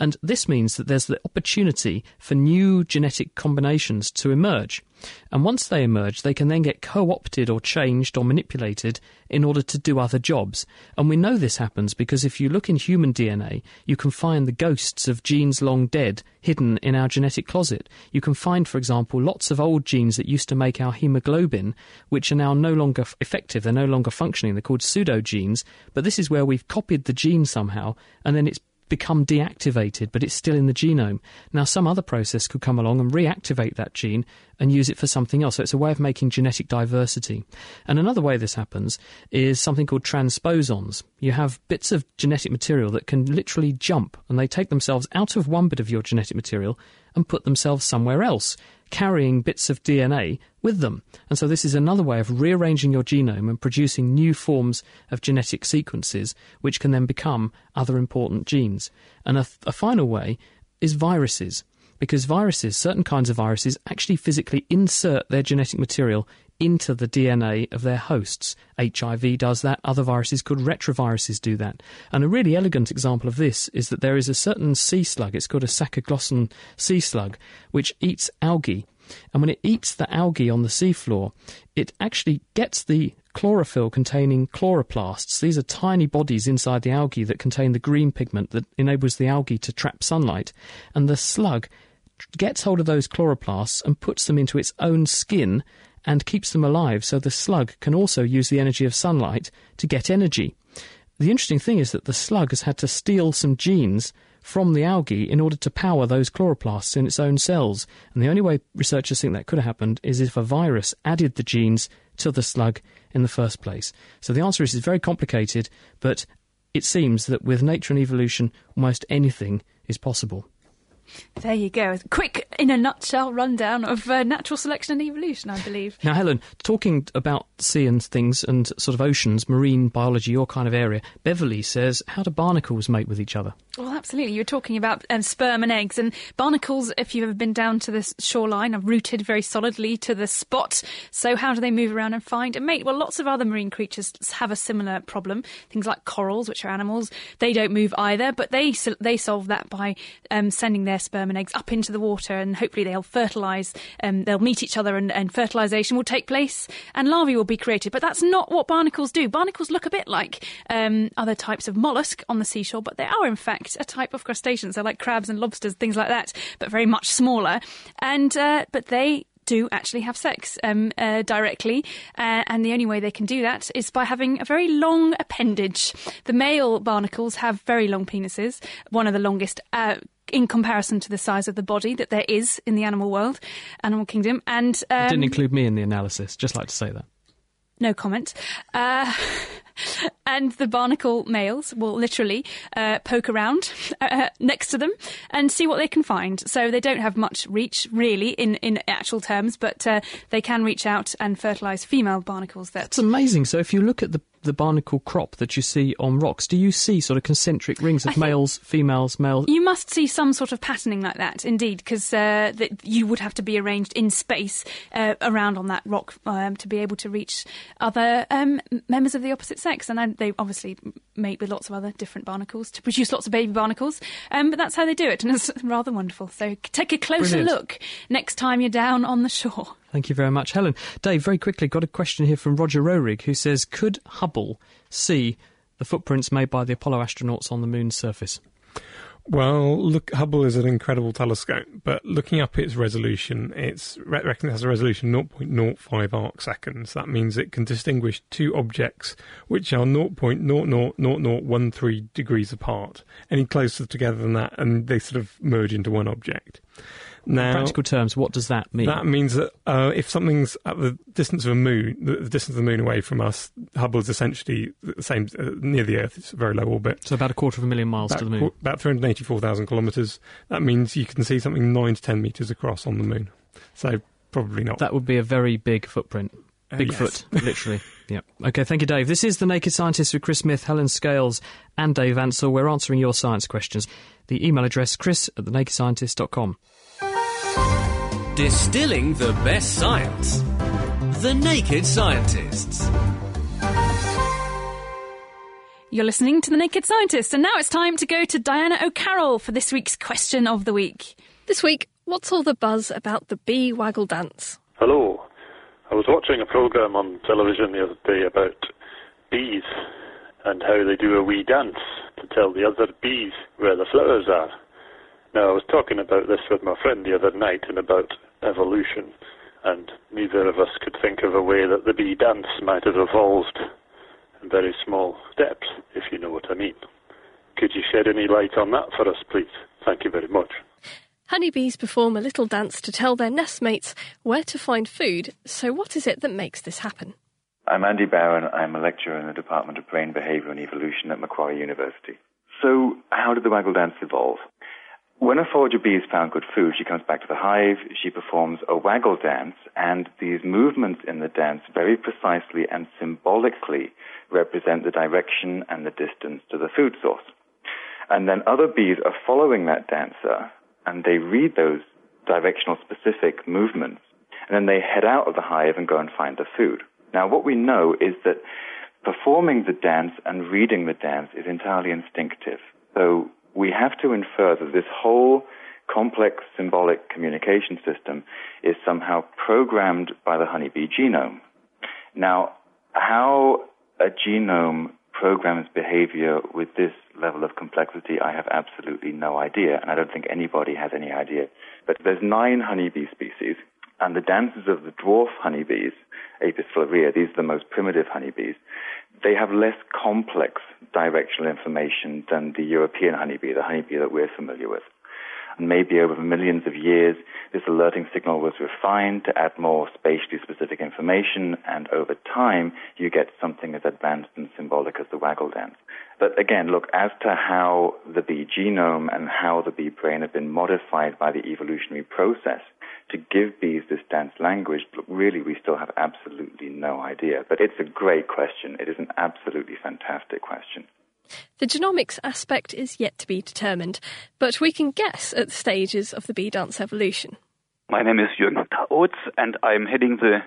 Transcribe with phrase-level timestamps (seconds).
[0.00, 4.82] and this means that there's the opportunity for new genetic combinations to emerge.
[5.30, 9.44] And once they emerge, they can then get co opted or changed or manipulated in
[9.44, 10.66] order to do other jobs.
[10.98, 14.46] And we know this happens because if you look in human DNA, you can find
[14.46, 17.88] the ghosts of genes long dead hidden in our genetic closet.
[18.12, 21.74] You can find, for example, lots of old genes that used to make our hemoglobin,
[22.08, 24.54] which are now no longer effective, they're no longer functioning.
[24.54, 25.64] They're called pseudogenes.
[25.92, 28.60] But this is where we've copied the gene somehow, and then it's
[28.90, 31.20] become deactivated, but it's still in the genome.
[31.54, 34.26] Now, some other process could come along and reactivate that gene
[34.58, 35.56] and use it for something else.
[35.56, 37.44] So it's a way of making genetic diversity.
[37.86, 38.98] And another way this happens
[39.30, 41.02] is something called transposons.
[41.20, 45.36] You have bits of genetic material that can literally jump, and they take themselves out
[45.36, 46.78] of one bit of your genetic material
[47.14, 48.58] and put themselves somewhere else
[48.90, 51.02] carrying bits of DNA with them.
[51.28, 55.20] And so this is another way of rearranging your genome and producing new forms of
[55.20, 58.90] genetic sequences, which can then become other important genes.
[59.24, 60.38] And a, a final way
[60.80, 61.64] is viruses.
[62.00, 66.26] Because viruses, certain kinds of viruses, actually physically insert their genetic material
[66.58, 68.56] into the DNA of their hosts.
[68.78, 71.82] HIV does that, other viruses called retroviruses do that.
[72.10, 75.34] And a really elegant example of this is that there is a certain sea slug,
[75.34, 77.38] it's called a Sacoglossan sea slug,
[77.70, 78.86] which eats algae.
[79.32, 81.32] And when it eats the algae on the seafloor,
[81.76, 85.40] it actually gets the chlorophyll containing chloroplasts.
[85.40, 89.26] These are tiny bodies inside the algae that contain the green pigment that enables the
[89.26, 90.52] algae to trap sunlight.
[90.94, 91.68] And the slug
[92.36, 95.62] gets hold of those chloroplasts and puts them into its own skin
[96.04, 99.86] and keeps them alive so the slug can also use the energy of sunlight to
[99.86, 100.54] get energy.
[101.18, 104.84] The interesting thing is that the slug has had to steal some genes from the
[104.84, 107.86] algae in order to power those chloroplasts in its own cells.
[108.14, 111.34] And the only way researchers think that could have happened is if a virus added
[111.34, 112.80] the genes to the slug
[113.12, 113.92] in the first place.
[114.20, 115.68] So the answer is it's very complicated,
[116.00, 116.24] but
[116.72, 120.48] it seems that with nature and evolution, almost anything is possible.
[121.36, 121.96] There you go.
[122.10, 125.98] Quick, in a nutshell, rundown of uh, natural selection and evolution, I believe.
[126.02, 130.68] Now, Helen, talking about sea and things and sort of oceans, marine biology, your kind
[130.68, 133.54] of area, Beverley says, how do barnacles mate with each other?
[133.78, 134.32] Well, absolutely.
[134.32, 137.78] You were talking about um, sperm and eggs, and barnacles, if you've ever been down
[137.80, 140.82] to the shoreline, are rooted very solidly to the spot.
[141.10, 142.84] So, how do they move around and find a mate?
[142.84, 145.44] Well, lots of other marine creatures have a similar problem.
[145.70, 149.70] Things like corals, which are animals, they don't move either, but they they solve that
[149.70, 149.94] by
[150.30, 153.72] um, sending their sperm and eggs up into the water, and hopefully they'll fertilise.
[154.02, 157.56] Um, they'll meet each other, and, and fertilisation will take place, and larvae will be
[157.56, 157.92] created.
[157.92, 159.28] But that's not what barnacles do.
[159.28, 163.06] Barnacles look a bit like um, other types of mollusk on the seashore, but they
[163.06, 164.74] are in fact a type of crustaceans.
[164.74, 167.60] They're like crabs and lobsters, things like that, but very much smaller.
[168.00, 171.84] And uh, but they do actually have sex um, uh, directly,
[172.16, 175.14] uh, and the only way they can do that is by having a very long
[175.18, 175.92] appendage.
[176.24, 179.60] The male barnacles have very long penises, one of the longest.
[179.72, 179.96] Uh,
[180.32, 183.40] in comparison to the size of the body that there is in the animal world,
[183.82, 186.36] animal kingdom, and um, didn't include me in the analysis.
[186.36, 187.04] Just like to say that.
[187.82, 188.34] No comment.
[188.74, 189.10] Uh,
[190.26, 192.44] and the barnacle males will literally
[192.76, 193.72] uh, poke around
[194.02, 194.90] uh, next to them
[195.30, 196.46] and see what they can find.
[196.48, 200.62] So they don't have much reach, really, in, in actual terms, but uh, they can
[200.62, 202.70] reach out and fertilise female barnacles.
[202.70, 202.82] That...
[202.82, 203.46] That's amazing.
[203.46, 206.56] So if you look at the the barnacle crop that you see on rocks, do
[206.56, 209.46] you see sort of concentric rings of males, females, males?
[209.48, 213.34] You must see some sort of patterning like that, indeed, because uh, you would have
[213.34, 217.10] to be arranged in space uh, around on that rock um, to be able to
[217.10, 217.44] reach
[217.80, 219.90] other um, members of the opposite sex.
[219.90, 220.76] And they obviously
[221.16, 224.00] mate with lots of other different barnacles to produce lots of baby barnacles.
[224.30, 226.28] Um, but that's how they do it, and it's rather wonderful.
[226.28, 227.50] So take a closer Brilliant.
[227.50, 227.78] look
[228.08, 229.76] next time you're down on the shore.
[229.92, 230.74] Thank you very much, Helen.
[231.02, 235.36] Dave, very quickly, got a question here from Roger Roerig who says Could Hubble see
[235.78, 238.40] the footprints made by the Apollo astronauts on the moon's surface?
[239.26, 244.52] Well, look, Hubble is an incredible telescope, but looking up its resolution, it's reckon it
[244.52, 246.94] has a resolution 0.05 arc seconds.
[246.94, 249.14] That means it can distinguish two objects
[249.46, 253.04] which are 0.000013 degrees apart.
[253.30, 256.60] Any closer together than that, and they sort of merge into one object.
[257.26, 258.86] Now, In practical terms, what does that mean?
[258.86, 262.50] That means that uh, if something's at the distance of a moon, the, the distance
[262.50, 266.16] of the moon away from us, Hubble is essentially the same uh, near the Earth.
[266.18, 267.06] It's a very low orbit.
[267.06, 268.50] so about a quarter of a million miles About, to the moon.
[268.60, 270.18] about 384,000 kilometres.
[270.48, 273.28] That means you can see something 9 to 10 metres across on the moon.
[273.74, 274.00] So
[274.32, 274.78] probably not.
[274.78, 276.32] That would be a very big footprint.
[276.72, 277.80] Uh, Bigfoot, literally.
[278.10, 278.24] Yep.
[278.46, 279.06] Okay, thank you, Dave.
[279.06, 281.40] This is The Naked Scientist with Chris Smith, Helen Scales,
[281.78, 282.50] and Dave Ansell.
[282.52, 283.86] We're answering your science questions.
[284.26, 286.56] The email address, chris at thenakedscientist.com.
[288.36, 290.38] Distilling the best science.
[291.22, 292.88] The Naked Scientists.
[295.90, 299.40] You're listening to The Naked Scientist, and now it's time to go to Diana O'Carroll
[299.40, 301.16] for this week's question of the week.
[301.46, 304.58] This week, what's all the buzz about the bee waggle dance?
[304.74, 305.20] Hello.
[305.90, 308.56] I was watching a program on television the other day about
[309.30, 309.64] bees
[310.44, 311.76] and how they do a wee dance
[312.20, 314.50] to tell the other bees where the flowers are.
[315.32, 319.12] Now, I was talking about this with my friend the other night and about evolution,
[319.64, 322.96] and neither of us could think of a way that the bee dance might have
[322.96, 323.58] evolved
[324.42, 326.74] in very small steps, if you know what I mean.
[327.56, 329.52] Could you shed any light on that for us, please?
[329.84, 330.50] Thank you very much.
[331.26, 335.94] Honeybees perform a little dance to tell their nestmates where to find food, so what
[335.94, 337.14] is it that makes this happen?
[337.68, 338.50] I'm Andy Barron.
[338.52, 342.18] I'm a lecturer in the Department of Brain Behavior and Evolution at Macquarie University.
[342.60, 344.38] So, how did the waggle dance evolve?
[345.20, 348.08] When a forager bee has found good food, she comes back to the hive, she
[348.08, 353.92] performs a waggle dance, and these movements in the dance very precisely and symbolically
[354.30, 357.22] represent the direction and the distance to the food source.
[358.08, 360.50] And then other bees are following that dancer,
[360.86, 361.82] and they read those
[362.26, 364.00] directional specific movements,
[364.48, 366.82] and then they head out of the hive and go and find the food.
[367.12, 368.40] Now, what we know is that
[369.04, 372.60] performing the dance and reading the dance is entirely instinctive.
[372.94, 375.44] So we have to infer that this whole
[375.92, 378.22] complex symbolic communication system
[378.62, 381.40] is somehow programmed by the honeybee genome.
[382.14, 382.52] Now,
[382.92, 383.64] how
[383.98, 389.90] a genome programs behavior with this level of complexity, I have absolutely no idea, and
[389.90, 391.48] I don't think anybody has any idea.
[391.86, 393.56] But there's nine honeybee species,
[394.00, 395.92] and the dances of the dwarf honeybees,
[396.42, 398.54] Apis florea, these are the most primitive honeybees,
[399.22, 404.68] they have less complex directional information than the European honeybee, the honeybee that we're familiar
[404.68, 404.82] with.
[405.58, 407.16] And maybe over millions of years,
[407.52, 413.10] this alerting signal was refined to add more spatially specific information, and over time, you
[413.10, 415.74] get something as advanced and symbolic as the waggle dance.
[416.18, 420.32] But again, look, as to how the bee genome and how the bee brain have
[420.32, 422.60] been modified by the evolutionary process
[423.12, 427.44] to give bees this dance language, look, really, we still have absolutely no idea.
[427.48, 428.76] But it's a great question.
[428.80, 430.86] It is an absolutely fantastic question.
[431.58, 434.00] The genomics aspect is yet to be determined,
[434.38, 437.36] but we can guess at the stages of the bee dance evolution.
[437.88, 440.38] My name is Jürgen Tautz, and I'm heading the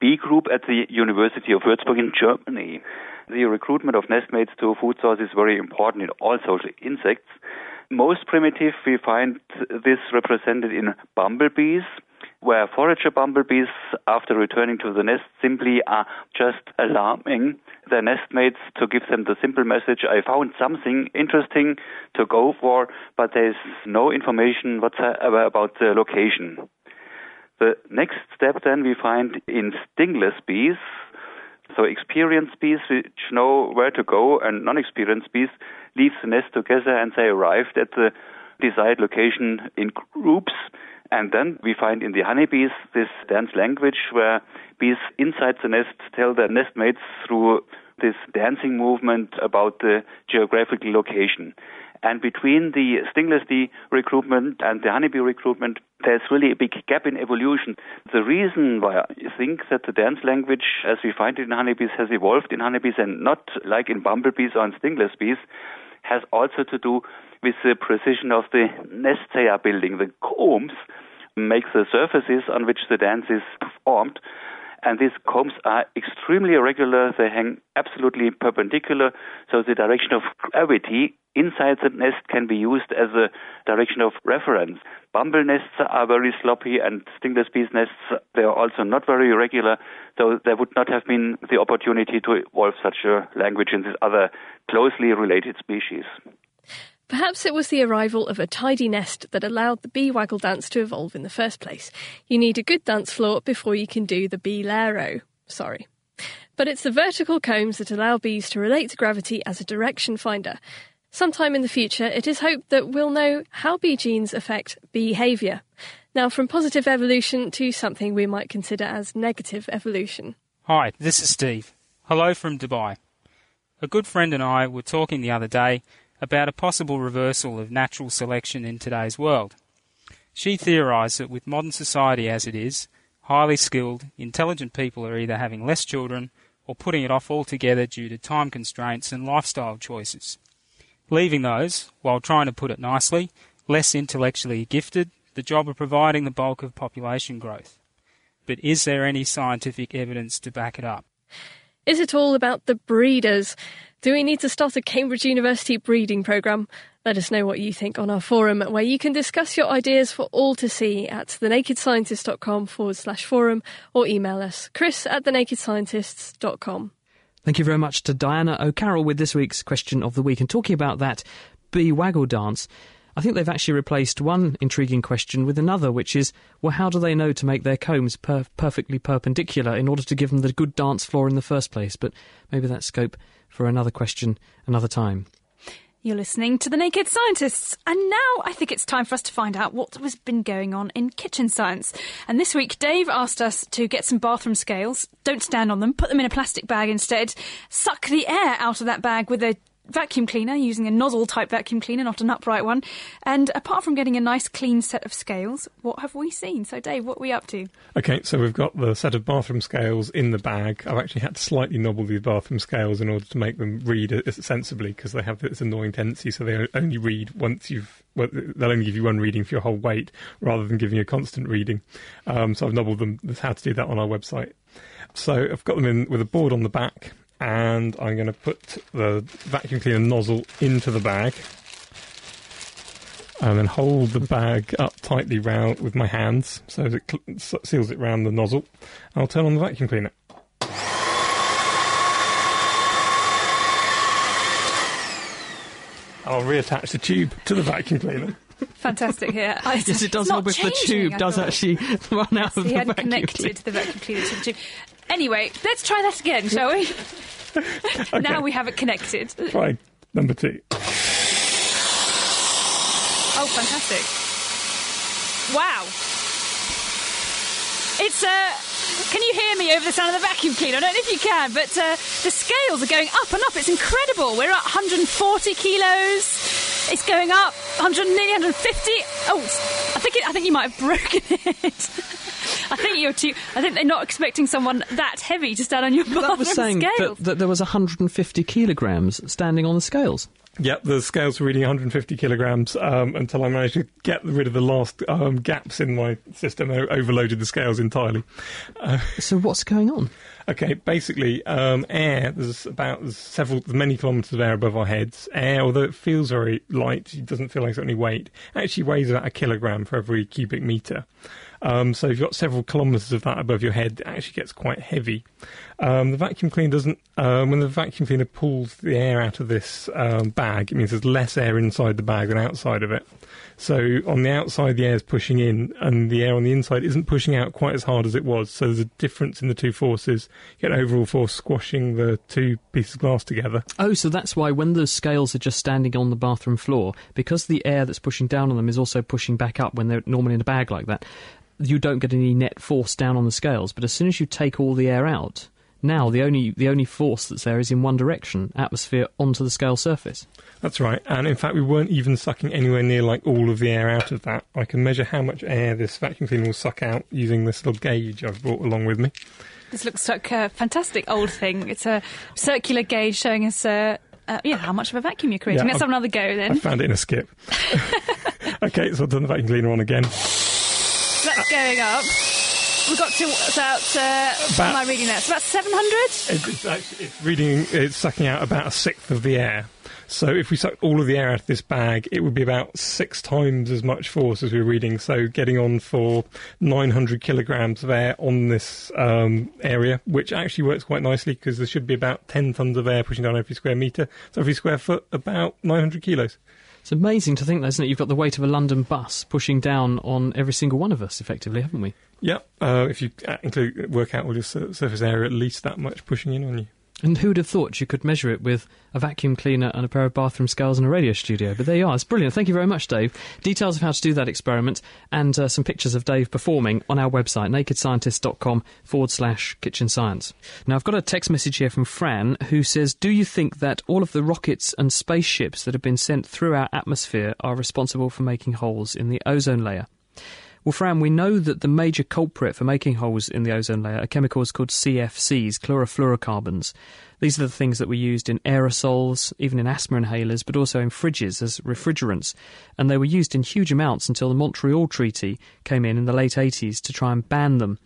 [0.00, 2.82] bee group at the University of Würzburg in Germany.
[3.28, 7.30] The recruitment of nestmates to a food source is very important in all social insects.
[7.90, 11.82] Most primitive, we find this represented in bumblebees,
[12.40, 13.68] where forager bumblebees,
[14.06, 16.06] after returning to the nest, simply are
[16.36, 17.58] just alarming
[17.90, 21.76] their nestmates to give them the simple message, I found something interesting
[22.16, 23.56] to go for, but there's
[23.86, 26.68] no information whatsoever about the location.
[27.60, 30.76] The next step then we find in stingless bees,
[31.76, 35.48] so experienced bees which know where to go and non-experienced bees
[35.96, 38.10] leave the nest together and they arrived at the
[38.60, 40.52] desired location in groups.
[41.10, 44.40] And then we find in the honeybees this dance language where
[44.80, 47.60] bees inside the nest tell their nestmates through
[48.00, 51.54] this dancing movement about the geographical location.
[52.02, 57.06] And between the stingless bee recruitment and the honeybee recruitment, there's really a big gap
[57.06, 57.76] in evolution.
[58.12, 61.88] The reason why I think that the dance language, as we find it in honeybees,
[61.96, 65.38] has evolved in honeybees and not like in bumblebees or in stingless bees,
[66.04, 67.00] has also to do
[67.42, 68.68] with the precision of the
[69.48, 69.98] are building.
[69.98, 70.72] The combs
[71.36, 74.20] make the surfaces on which the dance is performed.
[74.84, 77.12] And these combs are extremely irregular.
[77.16, 79.12] They hang absolutely perpendicular.
[79.50, 83.28] So the direction of gravity inside the nest can be used as a
[83.66, 84.78] direction of reference.
[85.12, 87.94] Bumble nests are very sloppy and stingless bees nests,
[88.34, 89.76] they are also not very regular.
[90.18, 93.94] So there would not have been the opportunity to evolve such a language in this
[94.02, 94.30] other
[94.70, 96.04] closely related species.
[97.08, 100.68] Perhaps it was the arrival of a tidy nest that allowed the bee waggle dance
[100.70, 101.90] to evolve in the first place.
[102.28, 105.20] You need a good dance floor before you can do the bee lero.
[105.46, 105.86] Sorry.
[106.56, 110.16] But it's the vertical combs that allow bees to relate to gravity as a direction
[110.16, 110.58] finder.
[111.10, 115.60] Sometime in the future, it is hoped that we'll know how bee genes affect behaviour.
[116.14, 120.36] Now, from positive evolution to something we might consider as negative evolution.
[120.62, 121.74] Hi, this is Steve.
[122.04, 122.96] Hello from Dubai.
[123.82, 125.82] A good friend and I were talking the other day
[126.24, 129.54] about a possible reversal of natural selection in today's world.
[130.32, 132.88] She theorised that with modern society as it is,
[133.24, 136.30] highly skilled, intelligent people are either having less children
[136.66, 140.38] or putting it off altogether due to time constraints and lifestyle choices.
[141.10, 143.30] Leaving those, while trying to put it nicely,
[143.68, 147.78] less intellectually gifted, the job of providing the bulk of population growth.
[148.46, 151.04] But is there any scientific evidence to back it up?
[151.84, 153.56] Is it all about the breeders?
[154.04, 156.68] Do we need to start a Cambridge University breeding programme?
[157.06, 160.12] Let us know what you think on our forum, where you can discuss your ideas
[160.12, 163.62] for all to see at thenakedscientist.com forward slash forum
[163.94, 166.90] or email us, chris at thenakedscientists.com.
[167.44, 170.38] Thank you very much to Diana O'Carroll with this week's question of the week.
[170.38, 171.24] And talking about that
[171.70, 172.68] bee waggle dance,
[173.16, 176.98] I think they've actually replaced one intriguing question with another, which is, well, how do
[176.98, 180.52] they know to make their combs per- perfectly perpendicular in order to give them the
[180.52, 181.96] good dance floor in the first place?
[181.96, 182.12] But
[182.52, 183.16] maybe that scope
[183.54, 184.36] for another question
[184.66, 185.26] another time.
[186.02, 189.32] You're listening to The Naked Scientists, and now I think it's time for us to
[189.32, 191.94] find out what has been going on in kitchen science.
[192.28, 195.94] And this week, Dave asked us to get some bathroom scales, don't stand on them,
[195.94, 197.34] put them in a plastic bag instead,
[197.70, 199.56] suck the air out of that bag with a
[199.86, 202.82] vacuum cleaner using a nozzle type vacuum cleaner, not an upright one.
[203.24, 206.64] And apart from getting a nice clean set of scales, what have we seen?
[206.64, 207.66] So, Dave, what are we up to?
[207.96, 210.82] Okay, so we've got the set of bathroom scales in the bag.
[210.86, 214.22] I've actually had to slightly nobble these bathroom scales in order to make them read
[214.30, 216.30] sensibly because they have this annoying tendency.
[216.30, 219.60] So they only read once you've well, they'll only give you one reading for your
[219.60, 221.80] whole weight rather than giving you a constant reading.
[222.26, 223.18] Um, so I've nobbled them.
[223.22, 224.52] There's how to do that on our website.
[225.14, 227.12] So I've got them in with a board on the back
[227.44, 231.34] and I'm going to put the vacuum cleaner nozzle into the bag
[233.42, 237.02] and then hold the bag up tightly round with my hands so it
[237.38, 238.64] cl- seals it round the nozzle.
[239.14, 240.10] I'll turn on the vacuum cleaner.
[246.26, 248.34] I'll reattach the tube to the vacuum cleaner.
[248.76, 249.58] Fantastic here.
[249.64, 251.74] yes, it does help if the tube does actually
[252.10, 253.54] run out of he the had vacuum connected cleaner.
[253.64, 254.56] the vacuum cleaner to the tube.
[255.10, 256.88] Anyway, let's try that again, shall we?
[258.20, 259.28] Now we have it connected.
[259.50, 259.78] Try
[260.12, 260.60] number two.
[263.36, 264.02] Oh, fantastic.
[265.54, 265.84] Wow.
[268.00, 268.50] It's, uh,
[269.12, 270.78] can you hear me over the sound of the vacuum cleaner?
[270.78, 271.94] I don't know if you can, but uh,
[272.24, 273.54] the scales are going up and up.
[273.54, 274.36] It's incredible.
[274.36, 276.90] We're at 140 kilos.
[276.90, 278.90] It's going up 100, nearly 150.
[279.30, 281.20] Oh, I think it, I think you might have broken
[281.62, 281.90] it.
[282.70, 283.32] I think you're too.
[283.54, 286.52] I think they're not expecting someone that heavy to stand on your bathroom That was
[286.52, 290.28] saying that, that there was 150 kilograms standing on the scales.
[290.60, 294.52] Yep, the scales were reading 150 kilograms um, until I managed to get rid of
[294.52, 296.70] the last um, gaps in my system.
[296.70, 298.22] I overloaded the scales entirely.
[298.80, 300.10] Uh, so what's going on?
[300.46, 302.30] Okay, basically, um, air.
[302.30, 305.28] There's about there's several, many kilometres of air above our heads.
[305.32, 308.30] Air, although it feels very light, it doesn't feel like it's got any weight.
[308.54, 311.04] Actually, weighs about a kilogram for every cubic metre.
[311.64, 314.52] Um, so if you've got several kilometres of that above your head, it actually gets
[314.52, 315.24] quite heavy.
[315.78, 316.98] Um, the vacuum cleaner doesn't.
[317.16, 320.90] Um, when the vacuum cleaner pulls the air out of this um, bag, it means
[320.90, 323.06] there's less air inside the bag than outside of it.
[323.56, 326.84] So on the outside, the air is pushing in, and the air on the inside
[326.84, 328.50] isn't pushing out quite as hard as it was.
[328.50, 330.28] So there's a difference in the two forces.
[330.58, 333.62] You get overall force squashing the two pieces of glass together.
[333.78, 337.46] Oh, so that's why when the scales are just standing on the bathroom floor, because
[337.46, 340.34] the air that's pushing down on them is also pushing back up when they're normally
[340.34, 341.04] in a bag like that,
[341.58, 343.72] you don't get any net force down on the scales.
[343.72, 345.48] But as soon as you take all the air out,
[345.84, 349.50] now the only the only force that's there is in one direction, atmosphere onto the
[349.50, 350.26] scale surface.
[350.60, 351.02] That's right.
[351.06, 354.10] And in fact, we weren't even sucking anywhere near like all of the air out
[354.10, 354.44] of that.
[354.54, 357.78] I can measure how much air this vacuum cleaner will suck out using this little
[357.78, 359.12] gauge I've brought along with me.
[359.70, 361.68] This looks like a fantastic old thing.
[361.68, 362.00] It's a
[362.34, 363.64] circular gauge showing us.
[363.64, 365.66] Uh, uh, yeah, how much of a vacuum you're creating.
[365.66, 366.52] Yeah, Let's I've- have another go then.
[366.52, 367.28] I found it in a skip.
[368.62, 370.04] okay, so I've done the vacuum cleaner on again.
[370.04, 372.04] So that's going up.
[372.88, 373.96] We've got to about.
[373.96, 375.18] Uh, what About- am I reading that?
[375.18, 376.04] It's about 700?
[376.04, 377.66] It's, it's actually it's reading.
[377.72, 379.66] It's sucking out about a sixth of the air.
[380.06, 382.42] So if we suck all of the air out of this bag, it would be
[382.42, 384.98] about six times as much force as we're reading.
[384.98, 386.24] So getting on for
[386.60, 391.66] 900 kilograms of air on this um, area, which actually works quite nicely because there
[391.66, 394.06] should be about 10 tons of air pushing down every square metre.
[394.32, 396.36] So every square foot, about 900 kilos.
[396.84, 397.88] It's amazing to think, though, isn't it?
[397.88, 401.00] You've got the weight of a London bus pushing down on every single one of
[401.00, 401.94] us, effectively, haven't we?
[402.20, 402.46] Yep.
[402.60, 406.04] Uh, if you uh, include work out all your surface area, at least that much
[406.04, 406.66] pushing in on you.
[407.04, 409.88] And who would have thought you could measure it with a vacuum cleaner and a
[409.90, 411.52] pair of bathroom scales and a radio studio?
[411.54, 411.94] But there you are.
[411.94, 412.32] It's brilliant.
[412.32, 413.14] Thank you very much, Dave.
[413.42, 414.80] Details of how to do that experiment
[415.12, 420.32] and uh, some pictures of Dave performing on our website, nakedscientist.com forward slash kitchen science.
[420.66, 423.82] Now, I've got a text message here from Fran who says, Do you think that
[423.86, 428.08] all of the rockets and spaceships that have been sent through our atmosphere are responsible
[428.08, 429.86] for making holes in the ozone layer?
[430.64, 433.98] Well, Fran, we know that the major culprit for making holes in the ozone layer
[433.98, 436.72] are chemicals called CFCs, chlorofluorocarbons.
[437.20, 440.80] These are the things that were used in aerosols, even in asthma inhalers, but also
[440.80, 442.32] in fridges as refrigerants.
[442.78, 446.14] And they were used in huge amounts until the Montreal Treaty came in in the
[446.14, 447.78] late 80s to try and ban them.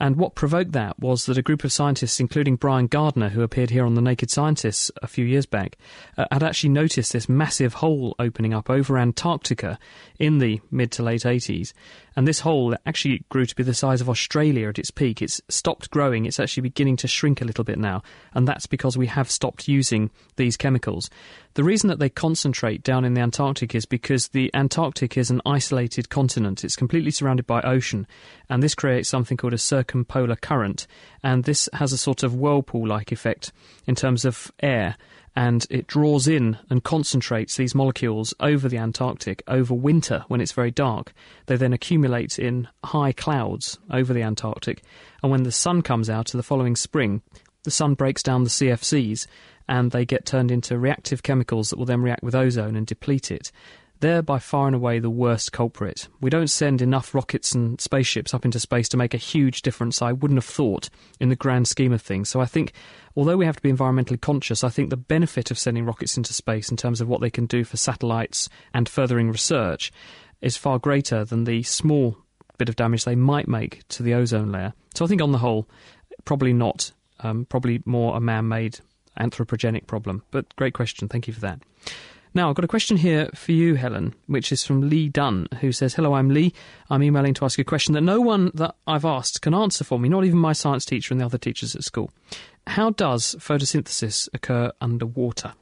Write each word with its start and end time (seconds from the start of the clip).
And 0.00 0.16
what 0.16 0.34
provoked 0.34 0.72
that 0.72 0.98
was 0.98 1.26
that 1.26 1.38
a 1.38 1.42
group 1.42 1.62
of 1.62 1.72
scientists, 1.72 2.18
including 2.18 2.56
Brian 2.56 2.88
Gardiner, 2.88 3.28
who 3.28 3.42
appeared 3.42 3.70
here 3.70 3.86
on 3.86 3.94
The 3.94 4.02
Naked 4.02 4.30
Scientists 4.30 4.90
a 5.02 5.06
few 5.06 5.24
years 5.24 5.46
back, 5.46 5.78
uh, 6.18 6.26
had 6.32 6.42
actually 6.42 6.70
noticed 6.70 7.12
this 7.12 7.28
massive 7.28 7.74
hole 7.74 8.16
opening 8.18 8.52
up 8.52 8.68
over 8.68 8.98
Antarctica 8.98 9.78
in 10.18 10.38
the 10.38 10.60
mid 10.70 10.90
to 10.92 11.02
late 11.02 11.22
80s. 11.22 11.72
And 12.16 12.28
this 12.28 12.40
hole 12.40 12.76
actually 12.86 13.24
grew 13.28 13.46
to 13.46 13.54
be 13.54 13.62
the 13.62 13.74
size 13.74 14.00
of 14.00 14.08
Australia 14.08 14.68
at 14.68 14.78
its 14.78 14.90
peak. 14.90 15.20
It's 15.20 15.40
stopped 15.48 15.90
growing, 15.90 16.26
it's 16.26 16.40
actually 16.40 16.62
beginning 16.62 16.96
to 16.98 17.08
shrink 17.08 17.40
a 17.40 17.44
little 17.44 17.64
bit 17.64 17.78
now. 17.78 18.02
And 18.34 18.46
that's 18.46 18.66
because 18.66 18.96
we 18.96 19.06
have 19.08 19.30
stopped 19.30 19.68
using 19.68 20.10
these 20.36 20.56
chemicals. 20.56 21.10
The 21.54 21.64
reason 21.64 21.88
that 21.88 21.98
they 21.98 22.08
concentrate 22.08 22.82
down 22.82 23.04
in 23.04 23.14
the 23.14 23.20
Antarctic 23.20 23.74
is 23.74 23.86
because 23.86 24.28
the 24.28 24.50
Antarctic 24.54 25.16
is 25.16 25.30
an 25.30 25.40
isolated 25.46 26.08
continent. 26.08 26.64
It's 26.64 26.76
completely 26.76 27.10
surrounded 27.10 27.46
by 27.46 27.60
ocean, 27.62 28.06
and 28.48 28.62
this 28.62 28.74
creates 28.74 29.08
something 29.08 29.36
called 29.36 29.52
a 29.52 29.58
circumpolar 29.58 30.36
current. 30.36 30.86
And 31.22 31.44
this 31.44 31.68
has 31.72 31.92
a 31.92 31.98
sort 31.98 32.22
of 32.22 32.34
whirlpool 32.34 32.86
like 32.88 33.12
effect 33.12 33.52
in 33.86 33.94
terms 33.94 34.24
of 34.24 34.50
air 34.60 34.96
and 35.36 35.66
it 35.70 35.86
draws 35.86 36.28
in 36.28 36.58
and 36.70 36.84
concentrates 36.84 37.56
these 37.56 37.74
molecules 37.74 38.32
over 38.40 38.68
the 38.68 38.78
Antarctic 38.78 39.42
over 39.48 39.74
winter 39.74 40.24
when 40.28 40.40
it's 40.40 40.52
very 40.52 40.70
dark. 40.70 41.12
They 41.46 41.56
then 41.56 41.72
accumulate 41.72 42.38
in 42.38 42.68
high 42.84 43.12
clouds 43.12 43.78
over 43.90 44.12
the 44.12 44.22
Antarctic, 44.22 44.82
and 45.22 45.32
when 45.32 45.42
the 45.42 45.52
sun 45.52 45.82
comes 45.82 46.08
out 46.08 46.32
in 46.32 46.38
the 46.38 46.44
following 46.44 46.76
spring, 46.76 47.22
the 47.64 47.70
sun 47.70 47.94
breaks 47.94 48.22
down 48.22 48.44
the 48.44 48.50
CFCs 48.50 49.26
and 49.68 49.90
they 49.90 50.04
get 50.04 50.26
turned 50.26 50.50
into 50.50 50.78
reactive 50.78 51.22
chemicals 51.22 51.70
that 51.70 51.78
will 51.78 51.86
then 51.86 52.02
react 52.02 52.22
with 52.22 52.34
ozone 52.34 52.76
and 52.76 52.86
deplete 52.86 53.30
it. 53.30 53.50
They're 54.04 54.20
by 54.20 54.38
far 54.38 54.66
and 54.66 54.76
away 54.76 54.98
the 54.98 55.08
worst 55.08 55.52
culprit. 55.52 56.08
We 56.20 56.28
don't 56.28 56.50
send 56.50 56.82
enough 56.82 57.14
rockets 57.14 57.54
and 57.54 57.80
spaceships 57.80 58.34
up 58.34 58.44
into 58.44 58.60
space 58.60 58.86
to 58.90 58.98
make 58.98 59.14
a 59.14 59.16
huge 59.16 59.62
difference, 59.62 60.02
I 60.02 60.12
wouldn't 60.12 60.36
have 60.36 60.44
thought, 60.44 60.90
in 61.20 61.30
the 61.30 61.36
grand 61.36 61.68
scheme 61.68 61.90
of 61.90 62.02
things. 62.02 62.28
So 62.28 62.38
I 62.38 62.44
think, 62.44 62.74
although 63.16 63.38
we 63.38 63.46
have 63.46 63.56
to 63.56 63.62
be 63.62 63.72
environmentally 63.72 64.20
conscious, 64.20 64.62
I 64.62 64.68
think 64.68 64.90
the 64.90 64.98
benefit 64.98 65.50
of 65.50 65.58
sending 65.58 65.86
rockets 65.86 66.18
into 66.18 66.34
space 66.34 66.68
in 66.68 66.76
terms 66.76 67.00
of 67.00 67.08
what 67.08 67.22
they 67.22 67.30
can 67.30 67.46
do 67.46 67.64
for 67.64 67.78
satellites 67.78 68.50
and 68.74 68.90
furthering 68.90 69.30
research 69.30 69.90
is 70.42 70.54
far 70.54 70.78
greater 70.78 71.24
than 71.24 71.44
the 71.44 71.62
small 71.62 72.18
bit 72.58 72.68
of 72.68 72.76
damage 72.76 73.06
they 73.06 73.16
might 73.16 73.48
make 73.48 73.88
to 73.88 74.02
the 74.02 74.12
ozone 74.12 74.52
layer. 74.52 74.74
So 74.94 75.06
I 75.06 75.08
think, 75.08 75.22
on 75.22 75.32
the 75.32 75.38
whole, 75.38 75.66
probably 76.26 76.52
not, 76.52 76.92
um, 77.20 77.46
probably 77.46 77.80
more 77.86 78.18
a 78.18 78.20
man 78.20 78.48
made 78.48 78.80
anthropogenic 79.18 79.86
problem. 79.86 80.24
But 80.30 80.54
great 80.56 80.74
question. 80.74 81.08
Thank 81.08 81.26
you 81.26 81.32
for 81.32 81.40
that. 81.40 81.62
Now, 82.36 82.50
I've 82.50 82.56
got 82.56 82.64
a 82.64 82.68
question 82.68 82.96
here 82.96 83.30
for 83.32 83.52
you, 83.52 83.76
Helen, 83.76 84.12
which 84.26 84.50
is 84.50 84.64
from 84.64 84.88
Lee 84.88 85.08
Dunn, 85.08 85.46
who 85.60 85.70
says, 85.70 85.94
Hello, 85.94 86.14
I'm 86.14 86.30
Lee. 86.30 86.52
I'm 86.90 87.04
emailing 87.04 87.32
to 87.34 87.44
ask 87.44 87.60
a 87.60 87.64
question 87.64 87.94
that 87.94 88.00
no 88.00 88.20
one 88.20 88.50
that 88.54 88.74
I've 88.88 89.04
asked 89.04 89.40
can 89.40 89.54
answer 89.54 89.84
for 89.84 90.00
me, 90.00 90.08
not 90.08 90.24
even 90.24 90.40
my 90.40 90.52
science 90.52 90.84
teacher 90.84 91.14
and 91.14 91.20
the 91.20 91.24
other 91.26 91.38
teachers 91.38 91.76
at 91.76 91.84
school. 91.84 92.10
How 92.66 92.90
does 92.90 93.36
photosynthesis 93.36 94.28
occur 94.34 94.72
underwater? 94.80 95.52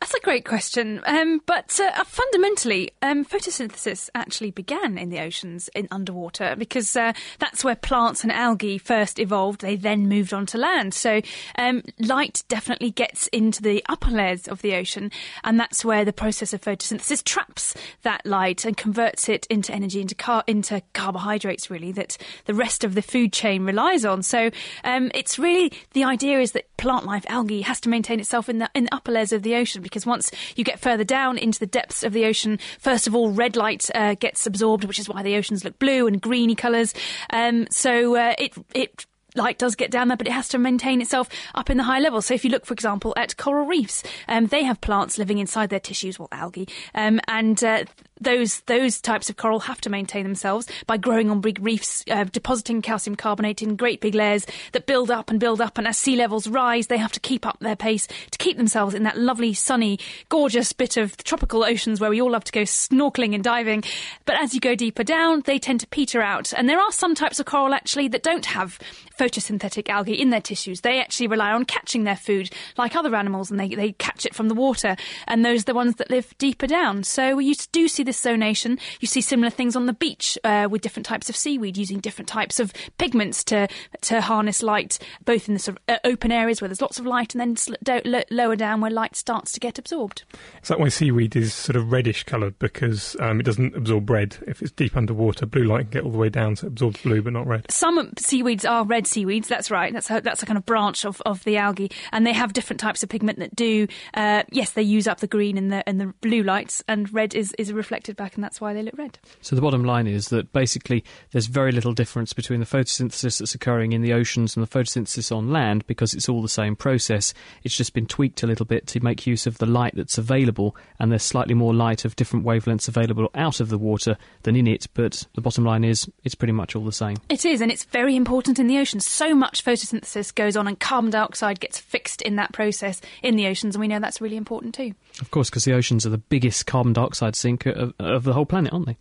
That's 0.00 0.14
a 0.14 0.20
great 0.20 0.46
question. 0.46 1.02
Um, 1.04 1.42
but 1.44 1.78
uh, 1.78 2.04
fundamentally, 2.04 2.92
um, 3.02 3.22
photosynthesis 3.22 4.08
actually 4.14 4.50
began 4.50 4.96
in 4.96 5.10
the 5.10 5.20
oceans, 5.20 5.68
in 5.74 5.88
underwater, 5.90 6.56
because 6.56 6.96
uh, 6.96 7.12
that's 7.38 7.62
where 7.62 7.76
plants 7.76 8.22
and 8.22 8.32
algae 8.32 8.78
first 8.78 9.18
evolved. 9.18 9.60
They 9.60 9.76
then 9.76 10.08
moved 10.08 10.32
on 10.32 10.46
to 10.46 10.58
land. 10.58 10.94
So 10.94 11.20
um, 11.56 11.82
light 11.98 12.44
definitely 12.48 12.92
gets 12.92 13.26
into 13.26 13.60
the 13.60 13.84
upper 13.90 14.10
layers 14.10 14.48
of 14.48 14.62
the 14.62 14.74
ocean, 14.74 15.12
and 15.44 15.60
that's 15.60 15.84
where 15.84 16.06
the 16.06 16.14
process 16.14 16.54
of 16.54 16.62
photosynthesis 16.62 17.22
traps 17.22 17.74
that 18.00 18.24
light 18.24 18.64
and 18.64 18.78
converts 18.78 19.28
it 19.28 19.46
into 19.50 19.70
energy, 19.74 20.00
into 20.00 20.14
car- 20.14 20.44
into 20.46 20.80
carbohydrates, 20.94 21.70
really, 21.70 21.92
that 21.92 22.16
the 22.46 22.54
rest 22.54 22.84
of 22.84 22.94
the 22.94 23.02
food 23.02 23.34
chain 23.34 23.66
relies 23.66 24.06
on. 24.06 24.22
So 24.22 24.50
um, 24.82 25.10
it's 25.14 25.38
really 25.38 25.74
the 25.92 26.04
idea 26.04 26.40
is 26.40 26.52
that 26.52 26.74
plant 26.78 27.04
life, 27.04 27.26
algae, 27.28 27.60
has 27.60 27.80
to 27.80 27.90
maintain 27.90 28.18
itself 28.18 28.48
in 28.48 28.60
the 28.60 28.70
in 28.74 28.84
the 28.84 28.94
upper 28.94 29.12
layers 29.12 29.32
of 29.32 29.42
the 29.42 29.56
ocean 29.56 29.82
because 29.90 30.06
once 30.06 30.30
you 30.56 30.64
get 30.64 30.80
further 30.80 31.04
down 31.04 31.36
into 31.36 31.58
the 31.58 31.66
depths 31.66 32.02
of 32.02 32.12
the 32.12 32.24
ocean, 32.24 32.58
first 32.78 33.06
of 33.06 33.14
all, 33.14 33.30
red 33.30 33.56
light 33.56 33.90
uh, 33.94 34.14
gets 34.14 34.46
absorbed, 34.46 34.84
which 34.84 34.98
is 34.98 35.08
why 35.08 35.22
the 35.22 35.36
oceans 35.36 35.64
look 35.64 35.78
blue 35.78 36.06
and 36.06 36.20
greeny 36.20 36.54
colours. 36.54 36.94
Um, 37.30 37.66
so 37.70 38.16
uh, 38.16 38.34
it 38.38 38.54
it 38.74 39.06
light 39.34 39.58
does 39.58 39.74
get 39.74 39.90
down 39.90 40.08
there, 40.08 40.16
but 40.16 40.26
it 40.26 40.32
has 40.32 40.48
to 40.48 40.58
maintain 40.58 41.00
itself 41.00 41.28
up 41.54 41.70
in 41.70 41.76
the 41.76 41.84
high 41.84 41.98
level. 42.00 42.22
So 42.22 42.34
if 42.34 42.44
you 42.44 42.50
look, 42.50 42.66
for 42.66 42.74
example, 42.74 43.12
at 43.16 43.36
coral 43.36 43.66
reefs, 43.66 44.02
um, 44.28 44.46
they 44.46 44.64
have 44.64 44.80
plants 44.80 45.18
living 45.18 45.38
inside 45.38 45.70
their 45.70 45.80
tissues, 45.80 46.18
well, 46.18 46.28
algae, 46.32 46.68
um, 46.94 47.20
and 47.28 47.62
uh, 47.62 47.84
those 48.20 48.60
those 48.62 49.00
types 49.00 49.30
of 49.30 49.36
coral 49.36 49.60
have 49.60 49.80
to 49.82 49.90
maintain 49.90 50.24
themselves 50.24 50.66
by 50.86 50.96
growing 50.96 51.30
on 51.30 51.40
big 51.40 51.62
reefs, 51.62 52.04
uh, 52.10 52.24
depositing 52.24 52.82
calcium 52.82 53.16
carbonate 53.16 53.62
in 53.62 53.76
great 53.76 54.00
big 54.00 54.14
layers 54.14 54.46
that 54.72 54.86
build 54.86 55.10
up 55.10 55.30
and 55.30 55.40
build 55.40 55.60
up. 55.60 55.78
And 55.78 55.86
as 55.86 55.98
sea 55.98 56.16
levels 56.16 56.46
rise, 56.46 56.88
they 56.88 56.98
have 56.98 57.12
to 57.12 57.20
keep 57.20 57.46
up 57.46 57.58
their 57.60 57.76
pace 57.76 58.06
to 58.30 58.38
keep 58.38 58.56
themselves 58.56 58.94
in 58.94 59.02
that 59.04 59.18
lovely, 59.18 59.54
sunny, 59.54 59.98
gorgeous 60.28 60.72
bit 60.72 60.96
of 60.96 61.16
tropical 61.18 61.64
oceans 61.64 62.00
where 62.00 62.10
we 62.10 62.20
all 62.20 62.30
love 62.30 62.44
to 62.44 62.52
go 62.52 62.62
snorkeling 62.62 63.34
and 63.34 63.44
diving. 63.44 63.82
But 64.24 64.40
as 64.40 64.54
you 64.54 64.60
go 64.60 64.74
deeper 64.74 65.04
down, 65.04 65.42
they 65.46 65.58
tend 65.58 65.80
to 65.80 65.86
peter 65.86 66.20
out. 66.20 66.52
And 66.52 66.68
there 66.68 66.80
are 66.80 66.92
some 66.92 67.14
types 67.14 67.40
of 67.40 67.46
coral 67.46 67.74
actually 67.74 68.08
that 68.08 68.22
don't 68.22 68.46
have 68.46 68.78
photosynthetic 69.18 69.88
algae 69.88 70.20
in 70.20 70.30
their 70.30 70.40
tissues. 70.40 70.80
They 70.80 71.00
actually 71.00 71.26
rely 71.26 71.52
on 71.52 71.64
catching 71.64 72.04
their 72.04 72.16
food 72.16 72.50
like 72.76 72.96
other 72.96 73.14
animals 73.14 73.50
and 73.50 73.60
they, 73.60 73.68
they 73.68 73.92
catch 73.92 74.24
it 74.24 74.34
from 74.34 74.48
the 74.48 74.54
water. 74.54 74.96
And 75.26 75.44
those 75.44 75.62
are 75.62 75.66
the 75.66 75.74
ones 75.74 75.96
that 75.96 76.10
live 76.10 76.36
deeper 76.38 76.66
down. 76.66 77.04
So 77.04 77.38
you 77.38 77.54
do 77.72 77.88
see 77.88 78.02
this 78.10 78.20
zonation. 78.20 78.80
You 78.98 79.06
see 79.06 79.20
similar 79.20 79.50
things 79.50 79.76
on 79.76 79.86
the 79.86 79.92
beach 79.92 80.36
uh, 80.42 80.66
with 80.68 80.82
different 80.82 81.06
types 81.06 81.30
of 81.30 81.36
seaweed 81.36 81.76
using 81.76 82.00
different 82.00 82.28
types 82.28 82.58
of 82.58 82.72
pigments 82.98 83.44
to 83.44 83.68
to 84.02 84.20
harness 84.20 84.62
light, 84.62 84.98
both 85.24 85.46
in 85.46 85.54
the 85.54 85.60
sort 85.60 85.76
of 85.76 85.82
uh, 85.94 85.98
open 86.04 86.32
areas 86.32 86.60
where 86.60 86.68
there's 86.68 86.82
lots 86.82 86.98
of 86.98 87.06
light, 87.06 87.34
and 87.34 87.40
then 87.40 87.56
sl- 87.56 87.74
do- 87.84 88.02
lo- 88.04 88.22
lower 88.30 88.56
down 88.56 88.80
where 88.80 88.90
light 88.90 89.14
starts 89.14 89.52
to 89.52 89.60
get 89.60 89.78
absorbed. 89.78 90.24
Is 90.60 90.68
that 90.68 90.80
why 90.80 90.88
seaweed 90.88 91.36
is 91.36 91.54
sort 91.54 91.76
of 91.76 91.92
reddish 91.92 92.24
coloured 92.24 92.58
because 92.58 93.16
um, 93.20 93.38
it 93.38 93.44
doesn't 93.44 93.76
absorb 93.76 94.10
red 94.10 94.36
if 94.48 94.60
it's 94.60 94.72
deep 94.72 94.96
underwater? 94.96 95.46
Blue 95.46 95.64
light 95.64 95.82
can 95.82 95.90
get 95.90 96.02
all 96.02 96.10
the 96.10 96.18
way 96.18 96.28
down, 96.28 96.56
so 96.56 96.66
it 96.66 96.70
absorbs 96.70 97.00
blue 97.02 97.22
but 97.22 97.32
not 97.32 97.46
red. 97.46 97.70
Some 97.70 98.12
seaweeds 98.18 98.64
are 98.64 98.84
red 98.84 99.06
seaweeds. 99.06 99.46
That's 99.46 99.70
right. 99.70 99.92
That's 99.92 100.10
a, 100.10 100.20
that's 100.20 100.42
a 100.42 100.46
kind 100.46 100.58
of 100.58 100.66
branch 100.66 101.04
of, 101.04 101.22
of 101.24 101.44
the 101.44 101.56
algae, 101.56 101.90
and 102.10 102.26
they 102.26 102.32
have 102.32 102.52
different 102.52 102.80
types 102.80 103.02
of 103.02 103.08
pigment 103.08 103.38
that 103.38 103.54
do. 103.54 103.86
Uh, 104.14 104.42
yes, 104.50 104.72
they 104.72 104.82
use 104.82 105.06
up 105.06 105.20
the 105.20 105.26
green 105.26 105.56
and 105.56 105.70
the 105.72 105.88
and 105.88 106.00
the 106.00 106.12
blue 106.20 106.42
lights, 106.42 106.82
and 106.88 107.12
red 107.12 107.34
is 107.34 107.52
is 107.58 107.72
reflected 108.00 108.16
back, 108.16 108.34
and 108.34 108.42
that's 108.42 108.60
why 108.60 108.72
they 108.72 108.82
look 108.82 108.96
red. 108.96 109.18
So 109.42 109.54
the 109.54 109.62
bottom 109.62 109.84
line 109.84 110.06
is 110.06 110.28
that 110.28 110.52
basically 110.52 111.04
there's 111.32 111.46
very 111.46 111.70
little 111.70 111.92
difference 111.92 112.32
between 112.32 112.60
the 112.60 112.66
photosynthesis 112.66 113.38
that's 113.38 113.54
occurring 113.54 113.92
in 113.92 114.00
the 114.00 114.14
oceans 114.14 114.56
and 114.56 114.66
the 114.66 114.70
photosynthesis 114.70 115.34
on 115.34 115.50
land 115.50 115.86
because 115.86 116.14
it's 116.14 116.28
all 116.28 116.40
the 116.40 116.48
same 116.48 116.76
process. 116.76 117.34
It's 117.62 117.76
just 117.76 117.92
been 117.92 118.06
tweaked 118.06 118.42
a 118.42 118.46
little 118.46 118.64
bit 118.64 118.86
to 118.88 119.00
make 119.00 119.26
use 119.26 119.46
of 119.46 119.58
the 119.58 119.66
light 119.66 119.94
that's 119.96 120.16
available, 120.16 120.74
and 120.98 121.12
there's 121.12 121.22
slightly 121.22 121.54
more 121.54 121.74
light 121.74 122.06
of 122.06 122.16
different 122.16 122.46
wavelengths 122.46 122.88
available 122.88 123.28
out 123.34 123.60
of 123.60 123.68
the 123.68 123.78
water 123.78 124.16
than 124.44 124.56
in 124.56 124.66
it. 124.66 124.86
But 124.94 125.26
the 125.34 125.42
bottom 125.42 125.64
line 125.64 125.84
is 125.84 126.10
it's 126.24 126.34
pretty 126.34 126.52
much 126.52 126.74
all 126.74 126.84
the 126.84 126.92
same. 126.92 127.18
It 127.28 127.44
is, 127.44 127.60
and 127.60 127.70
it's 127.70 127.84
very 127.84 128.16
important 128.16 128.58
in 128.58 128.66
the 128.66 128.78
oceans. 128.78 129.06
So 129.06 129.34
much 129.34 129.62
photosynthesis 129.62 130.34
goes 130.34 130.56
on, 130.56 130.66
and 130.66 130.80
carbon 130.80 131.10
dioxide 131.10 131.60
gets 131.60 131.78
fixed 131.78 132.22
in 132.22 132.36
that 132.36 132.52
process 132.52 133.02
in 133.22 133.36
the 133.36 133.46
oceans, 133.46 133.74
and 133.74 133.80
we 133.80 133.88
know 133.88 134.00
that's 134.00 134.22
really 134.22 134.36
important 134.36 134.74
too. 134.74 134.94
Of 135.20 135.30
course, 135.30 135.50
because 135.50 135.64
the 135.64 135.74
oceans 135.74 136.06
are 136.06 136.10
the 136.10 136.18
biggest 136.18 136.66
carbon 136.66 136.94
dioxide 136.94 137.36
sink 137.36 137.66
of, 137.98 138.24
the 138.24 138.32
whole 138.32 138.46
planet, 138.46 138.72
aren't 138.72 138.86
they? 138.86 138.96